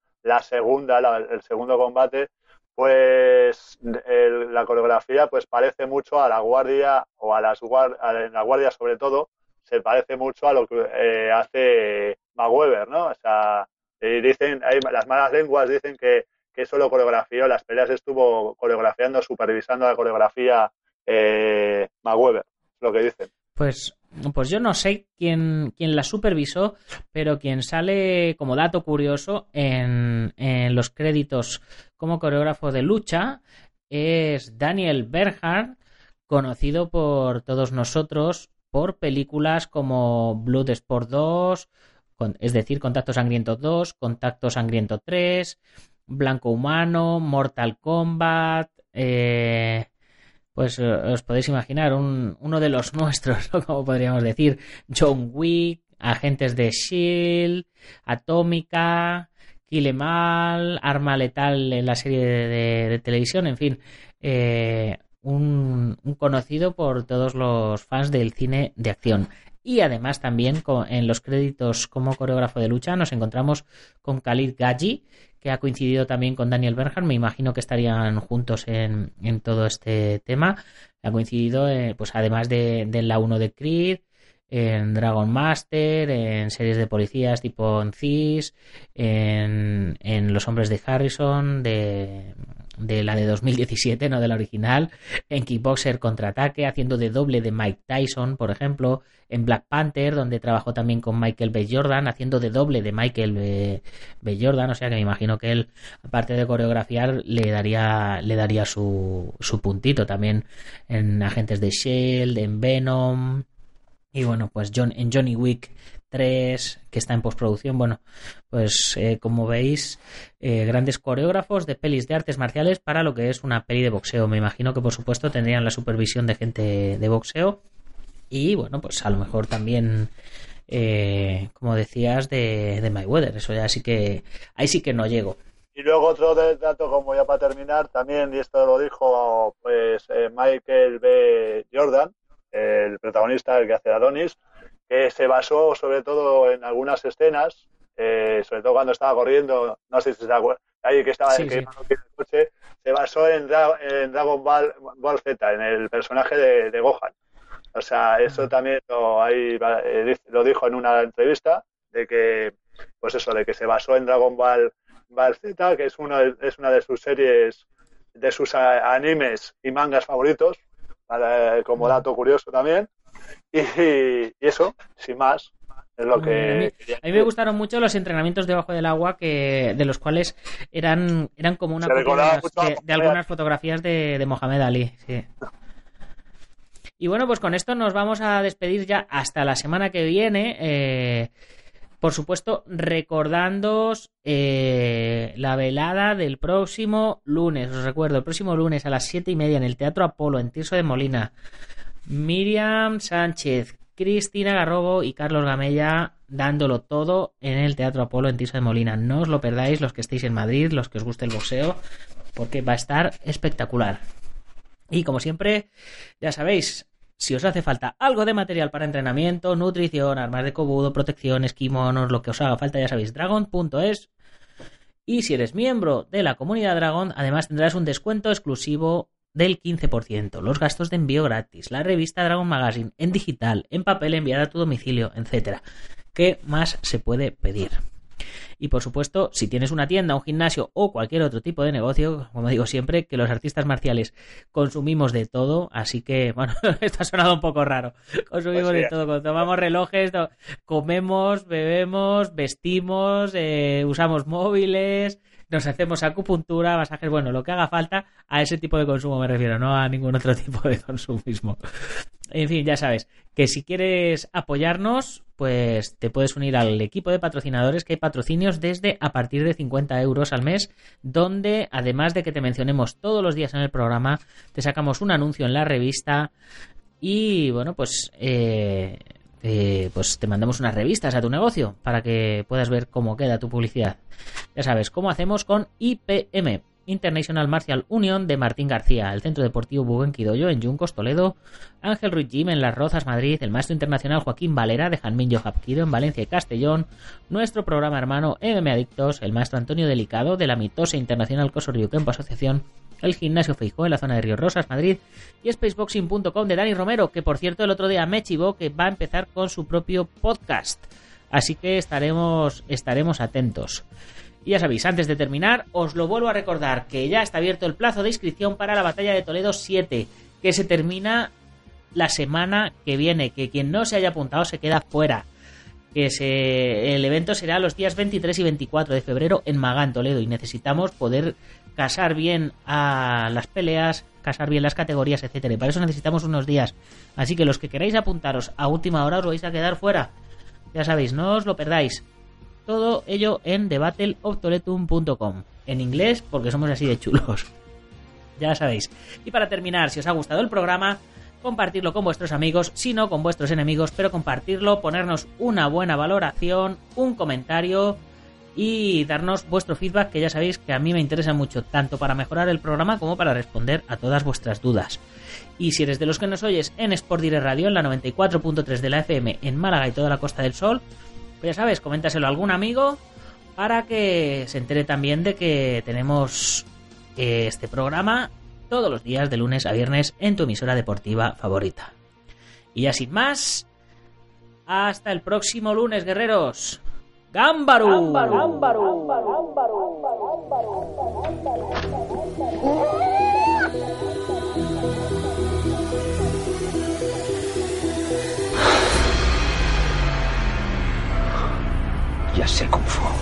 segunda, 0.43 0.99
el 0.99 1.43
segundo 1.43 1.79
combate, 1.79 2.29
pues 2.75 3.79
la 3.83 4.65
coreografía 4.65 5.27
pues 5.29 5.47
parece 5.47 5.87
mucho 5.87 6.21
a 6.21 6.29
la 6.29 6.41
guardia 6.41 7.07
o 7.19 7.35
a 7.35 7.41
las 7.41 7.61
en 7.63 8.33
la 8.33 8.43
guardia 8.43 8.71
sobre 8.71 8.97
todo 8.97 9.29
se 9.63 9.83
parece 9.83 10.17
mucho 10.17 10.49
a 10.49 10.55
lo 10.55 10.67
que 10.67 10.81
eh, 10.95 11.31
hace 11.31 12.19
McWeber, 12.35 12.89
¿no? 12.89 13.07
O 13.07 13.15
sea, 13.15 13.67
dicen, 14.01 14.63
hay, 14.65 14.79
las 14.91 15.07
malas 15.07 15.33
lenguas 15.33 15.69
dicen 15.69 15.97
que, 15.97 16.27
que 16.53 16.63
eso 16.63 16.77
lo 16.77 16.91
coreografió, 16.91 17.47
las 17.47 17.65
peleas 17.65 17.91
estuvo 17.91 18.55
coreografiando, 18.55 19.23
supervisando 19.23 19.87
la 19.87 19.97
coreografía 19.97 20.71
eh, 21.07 21.89
McWeber 22.03 22.45
lo 22.83 22.93
que 22.93 23.03
dicen. 23.03 23.31
Pues, 23.55 23.97
pues 24.35 24.51
yo 24.51 24.61
no 24.61 24.75
sé 24.75 25.07
quién, 25.17 25.73
quién 25.77 25.95
la 25.95 26.03
supervisó, 26.03 26.75
pero 27.13 27.39
quien 27.39 27.63
sale 27.63 28.35
como 28.37 28.57
dato 28.57 28.83
curioso 28.83 29.47
en, 29.53 30.33
en 30.37 30.75
los 30.75 30.91
créditos 30.91 31.63
como 31.97 32.19
coreógrafo 32.19 32.73
de 32.73 32.83
lucha 32.83 33.41
es 33.89 34.59
Daniel 34.59 35.05
Bernhardt, 35.05 35.79
conocido 36.27 36.91
por 36.91 37.43
todos 37.43 37.73
nosotros 37.73 38.51
por 38.71 38.97
películas 38.97 39.67
como 39.67 40.35
Blood 40.35 40.71
Sport 40.71 41.11
2, 41.11 41.69
es 42.41 42.53
decir, 42.53 42.79
Contacto 42.79 43.13
Sangriento 43.13 43.57
2, 43.57 43.95
Contacto 43.95 44.51
Sangriento 44.51 44.99
3, 44.99 45.59
Blanco 46.07 46.51
Humano, 46.51 47.21
Mortal 47.21 47.79
Kombat, 47.79 48.71
eh, 48.93 49.87
pues 50.53 50.79
eh, 50.79 50.85
os 50.85 51.23
podéis 51.23 51.49
imaginar, 51.49 51.95
un, 51.95 52.37
uno 52.41 52.61
de 52.61 52.69
los 52.69 52.95
nuestros, 53.01 53.49
como 53.49 53.85
podríamos 53.85 54.23
decir, 54.23 54.59
John 54.89 55.31
Wick, 55.33 55.83
Agentes 55.99 56.57
de 56.57 56.71
Shield, 56.71 57.65
Atómica, 58.05 59.31
Kilemal, 59.67 60.79
Arma 60.83 61.17
Letal 61.17 61.73
en 61.73 61.87
la 61.87 61.95
serie 61.95 62.27
de, 62.27 62.99
televisión, 62.99 63.47
en 63.47 63.57
fin, 63.57 63.79
eh, 64.21 64.99
un, 65.23 65.97
conocido 66.19 66.75
por 66.75 67.05
todos 67.05 67.35
los 67.35 67.83
fans 67.85 68.11
del 68.11 68.33
cine 68.33 68.73
de 68.77 68.91
acción. 68.91 69.29
Y 69.63 69.81
además 69.81 70.21
también 70.21 70.63
en 70.89 71.07
los 71.07 71.21
créditos 71.21 71.87
como 71.87 72.17
coreógrafo 72.17 72.59
de 72.61 72.69
lucha 72.69 72.97
nos 72.97 73.13
encontramos 73.13 73.65
con 74.01 74.21
Khalid 74.21 74.55
Gaji, 74.59 75.05
que 75.39 75.51
ha 75.51 75.59
coincidido 75.59 76.07
también 76.07 76.35
con 76.35 76.51
Daniel 76.51 76.75
Bernhardt. 76.75 77.07
Me 77.07 77.15
imagino 77.15 77.53
que 77.53 77.61
estarían 77.61 78.19
juntos 78.21 78.67
en, 78.67 79.13
en 79.23 79.41
todo 79.41 79.67
este 79.67 80.21
tema. 80.21 80.57
Ha 81.03 81.11
coincidido, 81.13 81.69
eh, 81.69 81.95
pues 81.97 82.15
además 82.15 82.49
de, 82.49 82.89
la 83.03 83.19
1 83.19 83.39
de 83.39 83.53
Creed, 83.53 84.01
en 84.49 84.95
Dragon 84.95 85.31
Master, 85.33 86.11
en 86.11 86.51
series 86.51 86.77
de 86.77 86.87
policías 86.87 87.41
tipo 87.41 87.81
en 87.81 87.93
CIS, 87.93 88.55
en, 88.95 89.97
en 90.01 90.33
Los 90.35 90.47
Hombres 90.47 90.69
de 90.69 90.81
Harrison, 90.85 91.63
de, 91.63 92.35
de 92.83 93.03
la 93.05 93.17
de 93.17 93.27
2017, 93.27 94.09
no 94.09 94.21
de 94.21 94.29
la 94.29 94.35
original, 94.35 94.91
en 95.29 95.45
Kickboxer 95.45 95.99
Contraataque, 95.99 96.67
haciendo 96.67 96.97
de 96.97 97.11
doble 97.11 97.41
de 97.41 97.53
Mike 97.53 97.81
Tyson, 97.87 98.37
por 98.37 98.51
ejemplo, 98.51 99.03
en 99.29 99.45
Black 99.45 99.65
Panther, 99.69 100.15
donde 100.15 100.41
trabajó 100.41 100.75
también 100.75 101.01
con 101.01 101.19
Michael 101.19 101.51
B. 101.51 101.67
Jordan, 101.71 102.09
haciendo 102.09 102.39
de 102.39 102.51
doble 102.51 102.83
de 102.83 102.93
Michael 102.93 103.33
B. 104.21 104.39
Jordan, 104.41 104.71
o 104.71 104.75
sea 104.75 104.89
que 104.89 104.97
me 104.97 105.01
imagino 105.01 105.39
que 105.39 105.53
él, 105.53 105.69
aparte 106.03 106.35
de 106.35 106.47
coreografiar, 106.47 107.23
le 107.25 107.51
daría, 107.51 108.21
le 108.21 108.37
daría 108.37 108.65
su, 108.65 109.35
su 109.41 109.61
puntito 109.61 110.05
también 110.05 110.45
en 110.89 111.23
Agentes 111.23 111.61
de 111.61 111.71
Shield, 111.71 112.37
en 112.39 112.61
Venom, 112.61 113.45
y 114.13 114.25
bueno, 114.25 114.51
pues 114.53 114.71
John, 114.75 114.93
en 114.95 115.11
Johnny 115.11 115.35
Wick 115.35 115.71
3, 116.13 116.81
que 116.91 116.99
está 116.99 117.15
en 117.15 117.23
postproducción, 117.23 117.79
bueno, 117.79 118.01
pues 118.51 118.97
eh, 118.99 119.19
como 119.19 119.47
veis, 119.47 119.99
eh, 120.41 120.67
grandes 120.67 120.99
coreógrafos 120.99 121.67
de 121.67 121.75
pelis 121.75 122.07
de 122.07 122.15
artes 122.15 122.37
marciales 122.37 122.79
para 122.79 123.03
lo 123.03 123.15
que 123.15 123.31
es 123.31 123.43
una 123.43 123.65
peli 123.65 123.83
de 123.83 123.89
boxeo. 123.89 124.29
Me 124.29 124.37
imagino 124.37 124.75
que 124.75 124.83
por 124.83 124.93
supuesto 124.93 125.31
tendrían 125.31 125.65
la 125.65 125.71
supervisión 125.71 126.27
de 126.27 126.35
gente 126.35 126.99
de 126.99 127.09
boxeo 127.09 127.63
y 128.29 128.55
bueno, 128.55 128.81
pues 128.81 129.05
a 129.07 129.11
lo 129.11 129.17
mejor 129.17 129.47
también, 129.47 130.11
eh, 130.69 131.49
como 131.55 131.75
decías, 131.75 132.29
de, 132.29 132.81
de 132.83 132.91
Mayweather. 132.91 133.37
Eso 133.37 133.55
ya 133.55 133.69
sí 133.69 133.83
que, 133.83 134.23
ahí 134.55 134.69
sí 134.69 134.83
que 134.83 134.93
no 134.93 135.07
llego. 135.07 135.39
Y 135.75 135.83
luego 135.83 136.09
otro 136.09 136.35
dato, 136.35 136.91
como 136.91 137.15
ya 137.15 137.25
para 137.25 137.49
terminar, 137.49 137.89
también, 137.89 138.35
y 138.35 138.39
esto 138.39 138.67
lo 138.67 138.79
dijo 138.79 139.57
pues 139.63 140.07
Michael 140.37 140.99
B. 140.99 141.65
Jordan, 141.73 142.15
el 142.51 142.99
protagonista, 142.99 143.59
el 143.59 143.67
que 143.67 143.73
hace 143.73 143.91
Adonis, 143.91 144.37
que 144.89 145.11
se 145.11 145.27
basó 145.27 145.75
sobre 145.75 146.03
todo 146.03 146.51
en 146.51 146.65
algunas 146.65 147.05
escenas, 147.05 147.69
eh, 147.97 148.43
sobre 148.45 148.63
todo 148.63 148.73
cuando 148.73 148.93
estaba 148.93 149.15
corriendo, 149.15 149.79
no 149.89 150.01
sé 150.01 150.15
si 150.15 150.27
se 150.27 150.33
acuerda, 150.33 150.61
ahí 150.83 151.05
que 151.05 151.11
estaba 151.11 151.37
en 151.37 151.53
el 151.53 151.67
coche, 152.17 152.51
se 152.83 152.93
basó 152.93 153.29
en, 153.29 153.47
Dragon 153.47 154.43
Ball, 154.43 155.19
Z, 155.23 155.53
en 155.53 155.61
el 155.61 155.91
personaje 155.91 156.37
de, 156.71 156.81
Gohan. 156.81 157.13
O 157.75 157.81
sea, 157.81 158.21
eso 158.21 158.49
también 158.49 158.81
lo, 158.89 159.23
ahí, 159.23 159.59
eh, 159.85 160.17
lo 160.29 160.45
dijo 160.45 160.67
en 160.67 160.75
una 160.75 161.01
entrevista, 161.01 161.65
de 161.91 162.07
que, 162.07 162.55
pues 162.99 163.15
eso, 163.15 163.33
de 163.33 163.45
que 163.45 163.55
se 163.55 163.67
basó 163.67 163.97
en 163.97 164.07
Dragon 164.07 164.37
Ball, 164.37 164.73
Ball 165.09 165.37
Z, 165.37 165.77
que 165.77 165.87
es, 165.87 165.99
uno 165.99 166.19
es 166.21 166.59
una 166.59 166.71
de 166.71 166.83
sus 166.83 167.01
series, 167.01 167.67
de 168.15 168.33
sus 168.33 168.55
animes 168.55 169.55
y 169.63 169.71
mangas 169.71 170.07
favoritos, 170.07 170.59
como 171.65 171.89
dato 171.89 172.15
curioso 172.15 172.51
también. 172.51 172.89
Y, 173.53 174.33
eso, 174.41 174.75
sin 174.97 175.19
más, 175.19 175.53
es 175.97 176.07
lo 176.07 176.23
que... 176.23 176.73
A 177.03 177.07
mí, 177.07 177.13
me 177.13 177.23
gustaron 177.23 177.55
mucho 177.55 177.81
los 177.81 177.95
entrenamientos 177.95 178.47
debajo 178.47 178.73
del 178.73 178.87
agua, 178.87 179.19
que 179.19 179.75
de 179.77 179.85
los 179.85 179.99
cuales 179.99 180.37
eran, 180.73 181.29
eran 181.37 181.57
como 181.57 181.77
una 181.77 181.87
copia 181.87 182.41
de, 182.83 182.93
algunas 182.95 183.27
fotografías 183.27 183.83
de, 183.83 184.17
de 184.19 184.27
Mohamed 184.27 184.61
Ali. 184.63 184.93
Y 187.03 187.09
bueno, 187.09 187.27
pues 187.27 187.41
con 187.41 187.53
esto 187.53 187.75
nos 187.75 187.93
vamos 187.93 188.21
a 188.21 188.43
despedir 188.43 188.87
ya 188.87 189.07
hasta 189.11 189.45
la 189.45 189.57
semana 189.57 189.91
que 189.91 190.05
viene. 190.05 190.57
Eh, 190.61 191.31
por 191.99 192.13
supuesto, 192.13 192.65
recordándoos 192.67 194.11
eh, 194.25 195.35
la 195.37 195.57
velada 195.57 196.15
del 196.15 196.39
próximo 196.39 197.21
lunes. 197.25 197.71
Os 197.71 197.85
recuerdo, 197.85 198.19
el 198.19 198.25
próximo 198.25 198.57
lunes 198.57 198.87
a 198.87 198.91
las 198.91 199.07
siete 199.07 199.31
y 199.31 199.37
media 199.37 199.57
en 199.57 199.63
el 199.63 199.77
Teatro 199.77 200.05
Apolo, 200.05 200.39
en 200.39 200.51
Tirso 200.51 200.77
de 200.77 200.83
Molina. 200.83 201.33
Miriam 202.07 203.01
Sánchez, 203.01 203.79
Cristina 203.95 204.55
Garrobo 204.55 205.03
y 205.03 205.13
Carlos 205.13 205.45
Gamella 205.45 206.15
dándolo 206.29 206.81
todo 206.81 207.35
en 207.41 207.59
el 207.59 207.77
Teatro 207.77 208.03
Apolo 208.03 208.29
en 208.29 208.37
Tirso 208.37 208.55
de 208.55 208.63
Molina. 208.63 208.97
No 208.97 209.21
os 209.21 209.29
lo 209.29 209.41
perdáis 209.41 209.81
los 209.81 209.93
que 209.93 210.01
estéis 210.01 210.25
en 210.25 210.35
Madrid, 210.35 210.73
los 210.73 210.89
que 210.89 210.99
os 210.99 211.05
guste 211.05 211.25
el 211.25 211.33
boxeo, 211.33 211.77
porque 212.35 212.63
va 212.63 212.73
a 212.73 212.77
estar 212.77 213.15
espectacular. 213.25 214.01
Y 214.91 215.05
como 215.05 215.21
siempre, 215.21 215.71
ya 216.21 216.33
sabéis, 216.33 216.87
si 217.17 217.35
os 217.35 217.45
hace 217.45 217.63
falta 217.63 217.95
algo 217.99 218.25
de 218.25 218.35
material 218.35 218.71
para 218.71 218.85
entrenamiento, 218.85 219.57
nutrición, 219.57 220.19
armas 220.19 220.45
de 220.45 220.53
cobudo, 220.53 220.93
protecciones, 220.93 221.53
kimonos, 221.53 222.11
lo 222.11 222.23
que 222.23 222.31
os 222.31 222.41
haga 222.41 222.59
falta, 222.59 222.81
ya 222.81 222.89
sabéis, 222.89 223.13
dragon.es. 223.13 224.11
Y 225.05 225.23
si 225.23 225.35
eres 225.35 225.55
miembro 225.55 226.05
de 226.11 226.23
la 226.23 226.37
comunidad 226.37 226.77
Dragon, 226.77 227.13
además 227.17 227.49
tendrás 227.49 227.75
un 227.75 227.85
descuento 227.85 228.31
exclusivo 228.31 229.11
del 229.35 229.61
15%, 229.61 230.41
los 230.41 230.59
gastos 230.59 230.91
de 230.91 230.97
envío 230.97 231.25
gratis, 231.25 231.71
la 231.71 231.83
revista 231.83 232.25
Dragon 232.25 232.47
Magazine 232.47 232.93
en 232.99 233.13
digital, 233.13 233.67
en 233.71 233.85
papel 233.85 234.15
enviada 234.15 234.45
a 234.45 234.51
tu 234.51 234.59
domicilio, 234.59 235.13
etcétera. 235.15 235.63
¿Qué 236.13 236.41
más 236.45 236.79
se 236.83 236.99
puede 236.99 237.33
pedir? 237.33 237.71
Y 238.59 238.69
por 238.69 238.83
supuesto, 238.83 239.31
si 239.33 239.49
tienes 239.49 239.73
una 239.73 239.89
tienda, 239.89 240.15
un 240.15 240.23
gimnasio 240.23 240.71
o 240.75 240.93
cualquier 240.93 241.23
otro 241.23 241.41
tipo 241.41 241.65
de 241.65 241.73
negocio, 241.73 242.29
como 242.33 242.49
digo 242.49 242.67
siempre, 242.67 243.07
que 243.07 243.17
los 243.17 243.29
artistas 243.29 243.67
marciales 243.67 244.15
consumimos 244.53 245.13
de 245.13 245.27
todo, 245.27 245.69
así 245.73 246.03
que, 246.03 246.33
bueno, 246.37 246.55
esto 246.81 246.99
ha 247.01 247.05
sonado 247.05 247.35
un 247.35 247.41
poco 247.41 247.65
raro. 247.65 247.95
Consumimos 248.31 248.71
Pues 248.71 248.83
de 248.83 248.89
todo, 248.89 249.21
tomamos 249.21 249.59
relojes, 249.59 250.13
comemos, 250.65 251.47
bebemos, 251.47 252.35
vestimos, 252.35 253.33
eh, 253.35 253.85
usamos 253.87 254.27
móviles, 254.27 255.19
nos 255.53 255.67
hacemos 255.67 256.03
acupuntura, 256.03 256.77
masajes, 256.77 257.11
bueno, 257.11 257.31
lo 257.31 257.45
que 257.45 257.53
haga 257.53 257.69
falta, 257.69 258.07
a 258.27 258.43
ese 258.43 258.59
tipo 258.59 258.79
de 258.79 258.87
consumo 258.87 259.21
me 259.21 259.29
refiero, 259.29 259.59
no 259.59 259.77
a 259.77 259.89
ningún 259.89 260.17
otro 260.17 260.35
tipo 260.37 260.69
de 260.69 260.81
consumismo. 260.81 261.59
En 262.31 262.49
fin, 262.49 262.65
ya 262.65 262.77
sabes, 262.77 263.09
que 263.35 263.47
si 263.47 263.63
quieres 263.63 264.29
apoyarnos, 264.33 265.23
pues 265.37 265.97
te 265.99 266.09
puedes 266.09 266.35
unir 266.35 266.57
al 266.57 266.81
equipo 266.81 267.11
de 267.11 267.19
patrocinadores, 267.19 267.85
que 267.85 267.93
hay 267.93 267.99
patrocinios 267.99 268.61
desde 268.61 268.97
a 269.01 269.13
partir 269.13 269.45
de 269.45 269.53
50 269.53 270.01
euros 270.01 270.33
al 270.33 270.43
mes, 270.43 270.71
donde 271.03 271.69
además 271.71 272.15
de 272.15 272.23
que 272.23 272.33
te 272.33 272.41
mencionemos 272.41 272.97
todos 272.97 273.23
los 273.23 273.35
días 273.35 273.53
en 273.53 273.61
el 273.61 273.71
programa, 273.71 274.19
te 274.53 274.63
sacamos 274.63 275.03
un 275.03 275.11
anuncio 275.11 275.45
en 275.45 275.53
la 275.53 275.65
revista 275.65 276.33
y 277.01 277.51
bueno, 277.51 277.75
pues, 277.75 278.11
eh, 278.19 278.99
eh, 279.43 279.91
pues 279.93 280.19
te 280.19 280.27
mandamos 280.27 280.61
unas 280.61 280.75
revistas 280.75 281.15
a 281.15 281.21
tu 281.21 281.29
negocio 281.29 281.75
para 281.83 282.01
que 282.01 282.47
puedas 282.49 282.71
ver 282.71 282.89
cómo 282.89 283.17
queda 283.17 283.39
tu 283.39 283.49
publicidad. 283.49 283.97
Ya 284.55 284.63
sabes, 284.63 284.91
cómo 284.91 285.11
hacemos 285.11 285.45
con 285.45 285.69
IPM. 285.79 286.63
International 286.87 287.49
Martial 287.49 287.85
Union 287.89 288.27
de 288.27 288.37
Martín 288.37 288.69
García, 288.69 289.13
el 289.13 289.23
Centro 289.23 289.45
Deportivo 289.45 289.85
Bubenquidoyo 289.85 290.49
en 290.49 290.61
Yuncos, 290.61 290.95
Toledo, 290.95 291.37
Ángel 291.81 292.11
Ruiz 292.11 292.29
Jim 292.29 292.49
en 292.49 292.61
Las 292.61 292.75
Rozas, 292.75 293.07
Madrid, 293.07 293.39
el 293.41 293.51
Maestro 293.51 293.75
Internacional 293.75 294.21
Joaquín 294.21 294.55
Valera 294.55 294.91
de 294.91 294.99
Janminho 294.99 295.41
Hapkido 295.45 295.85
en 295.85 295.91
Valencia 295.91 296.23
y 296.23 296.27
Castellón, 296.27 296.87
nuestro 297.31 297.65
programa 297.65 297.99
hermano 297.99 298.37
MM 298.41 298.69
Adictos, 298.69 299.23
el 299.23 299.33
Maestro 299.33 299.59
Antonio 299.59 299.87
Delicado 299.87 300.37
de 300.37 300.47
la 300.47 300.57
Mitosa 300.57 300.97
Internacional 300.97 301.53
Coso 301.53 301.73
Kempo 301.73 302.11
Asociación, 302.11 302.65
el 303.01 303.15
Gimnasio 303.15 303.55
Feijó 303.55 303.85
en 303.85 303.91
la 303.91 303.99
zona 303.99 304.15
de 304.15 304.23
Río 304.23 304.37
Rosas, 304.37 304.71
Madrid, 304.71 304.99
y 305.43 305.53
Spaceboxing.com 305.53 306.49
de 306.49 306.57
Dani 306.57 306.75
Romero, 306.75 307.11
que 307.11 307.23
por 307.23 307.39
cierto 307.39 307.65
el 307.65 307.71
otro 307.71 307.89
día 307.89 308.07
me 308.07 308.23
chivó 308.23 308.57
que 308.57 308.69
va 308.69 308.87
a 308.87 308.89
empezar 308.89 309.29
con 309.33 309.49
su 309.49 309.67
propio 309.67 310.05
podcast. 310.05 310.83
Así 311.31 311.55
que 311.55 311.79
estaremos, 311.79 312.63
estaremos 312.69 313.21
atentos. 313.21 313.85
Y 314.45 314.51
ya 314.51 314.59
sabéis, 314.59 314.85
antes 314.87 315.07
de 315.07 315.17
terminar, 315.17 315.67
os 315.73 315.95
lo 315.95 316.09
vuelvo 316.09 316.29
a 316.29 316.33
recordar 316.33 316.87
que 316.87 317.09
ya 317.09 317.23
está 317.23 317.39
abierto 317.39 317.67
el 317.67 317.75
plazo 317.75 318.03
de 318.03 318.09
inscripción 318.09 318.57
para 318.57 318.75
la 318.75 318.83
batalla 318.83 319.15
de 319.15 319.23
Toledo 319.23 319.53
7, 319.53 320.07
que 320.43 320.53
se 320.53 320.65
termina 320.65 321.31
la 321.95 322.09
semana 322.09 322.73
que 322.85 322.97
viene, 322.97 323.31
que 323.31 323.51
quien 323.51 323.71
no 323.71 323.85
se 323.85 323.97
haya 323.97 324.09
apuntado 324.09 324.45
se 324.45 324.59
queda 324.59 324.81
fuera. 324.81 325.25
Que 325.95 326.11
se, 326.11 326.95
el 326.95 327.05
evento 327.05 327.35
será 327.35 327.59
los 327.59 327.77
días 327.77 327.95
23 327.95 328.39
y 328.39 328.43
24 328.43 328.95
de 328.95 329.03
febrero 329.03 329.43
en 329.45 329.59
Magán, 329.59 329.93
Toledo, 329.93 330.21
y 330.21 330.27
necesitamos 330.27 330.91
poder 330.93 331.35
casar 331.77 332.15
bien 332.15 332.53
a 332.67 333.31
las 333.33 333.47
peleas, 333.47 334.05
casar 334.23 334.49
bien 334.49 334.63
las 334.63 334.75
categorías, 334.75 335.23
etcétera. 335.23 335.55
Y 335.55 335.57
para 335.57 335.71
eso 335.71 335.81
necesitamos 335.81 336.25
unos 336.25 336.47
días. 336.47 336.75
Así 337.15 337.37
que 337.37 337.45
los 337.45 337.59
que 337.59 337.69
queráis 337.69 337.95
apuntaros 337.95 338.53
a 338.57 338.69
última 338.69 339.05
hora 339.05 339.19
os 339.19 339.27
vais 339.27 339.45
a 339.45 339.53
quedar 339.53 339.77
fuera. 339.77 340.11
Ya 340.75 340.85
sabéis, 340.85 341.13
no 341.13 341.37
os 341.37 341.47
lo 341.47 341.57
perdáis. 341.57 342.03
Todo 342.67 343.05
ello 343.07 343.41
en 343.45 343.69
thebattleoftoletum.com. 343.69 345.43
En 345.67 345.81
inglés, 345.81 346.23
porque 346.29 346.51
somos 346.51 346.71
así 346.71 346.87
de 346.87 346.99
chulos. 346.99 347.47
Ya 348.41 348.57
sabéis. 348.57 348.91
Y 349.25 349.31
para 349.31 349.49
terminar, 349.49 349.91
si 349.91 350.01
os 350.01 350.07
ha 350.09 350.11
gustado 350.11 350.41
el 350.41 350.49
programa, 350.49 350.99
compartirlo 351.43 351.93
con 351.93 352.03
vuestros 352.03 352.33
amigos, 352.33 352.73
si 352.75 352.93
no 352.93 353.09
con 353.09 353.23
vuestros 353.23 353.53
enemigos, 353.53 353.93
pero 353.93 354.11
compartirlo, 354.11 354.81
ponernos 354.81 355.29
una 355.39 355.69
buena 355.69 355.95
valoración, 355.95 356.77
un 356.97 357.15
comentario 357.15 357.97
y 358.57 359.05
darnos 359.05 359.49
vuestro 359.49 359.77
feedback, 359.77 360.11
que 360.11 360.21
ya 360.21 360.31
sabéis 360.31 360.59
que 360.59 360.73
a 360.73 360.79
mí 360.79 360.93
me 360.93 361.01
interesa 361.01 361.33
mucho, 361.33 361.63
tanto 361.63 361.99
para 361.99 362.15
mejorar 362.15 362.49
el 362.49 362.59
programa 362.59 362.99
como 362.99 363.17
para 363.17 363.35
responder 363.35 363.83
a 363.89 363.97
todas 363.97 364.25
vuestras 364.25 364.61
dudas. 364.61 365.01
Y 365.59 365.73
si 365.73 365.83
eres 365.85 365.99
de 365.99 366.07
los 366.07 366.19
que 366.19 366.27
nos 366.27 366.43
oyes 366.43 366.73
en 366.77 366.93
Sport 366.93 367.23
Direct 367.23 367.45
Radio, 367.45 367.69
en 367.69 367.75
la 367.75 367.83
94.3 367.83 368.79
de 368.79 368.91
la 368.91 368.99
FM, 369.01 369.39
en 369.43 369.57
Málaga 369.57 369.89
y 369.89 369.93
toda 369.93 370.09
la 370.11 370.19
Costa 370.19 370.43
del 370.43 370.55
Sol, 370.55 370.81
pues 371.43 371.57
ya 371.57 371.63
sabes, 371.63 371.81
coméntaselo 371.81 372.27
a 372.27 372.29
algún 372.29 372.53
amigo 372.53 372.99
para 373.57 373.83
que 373.83 374.45
se 374.47 374.59
entere 374.59 374.85
también 374.85 375.25
de 375.25 375.35
que 375.35 375.83
tenemos 375.85 376.65
eh, 377.17 377.49
este 377.49 377.67
programa 377.67 378.31
todos 378.69 378.89
los 378.89 379.03
días 379.03 379.29
de 379.29 379.39
lunes 379.39 379.67
a 379.67 379.73
viernes 379.73 380.15
en 380.21 380.37
tu 380.37 380.45
emisora 380.45 380.77
deportiva 380.77 381.33
favorita. 381.33 381.95
Y 382.75 382.83
ya 382.83 382.93
sin 382.93 383.11
más, 383.11 383.67
hasta 384.67 385.11
el 385.11 385.21
próximo 385.21 385.75
lunes, 385.75 386.05
guerreros. 386.05 386.81
¡Gámbaro! 387.33 387.89
Ya 402.43 402.49
sé 402.49 402.67
Kung 402.67 402.83
Fu. 402.87 403.22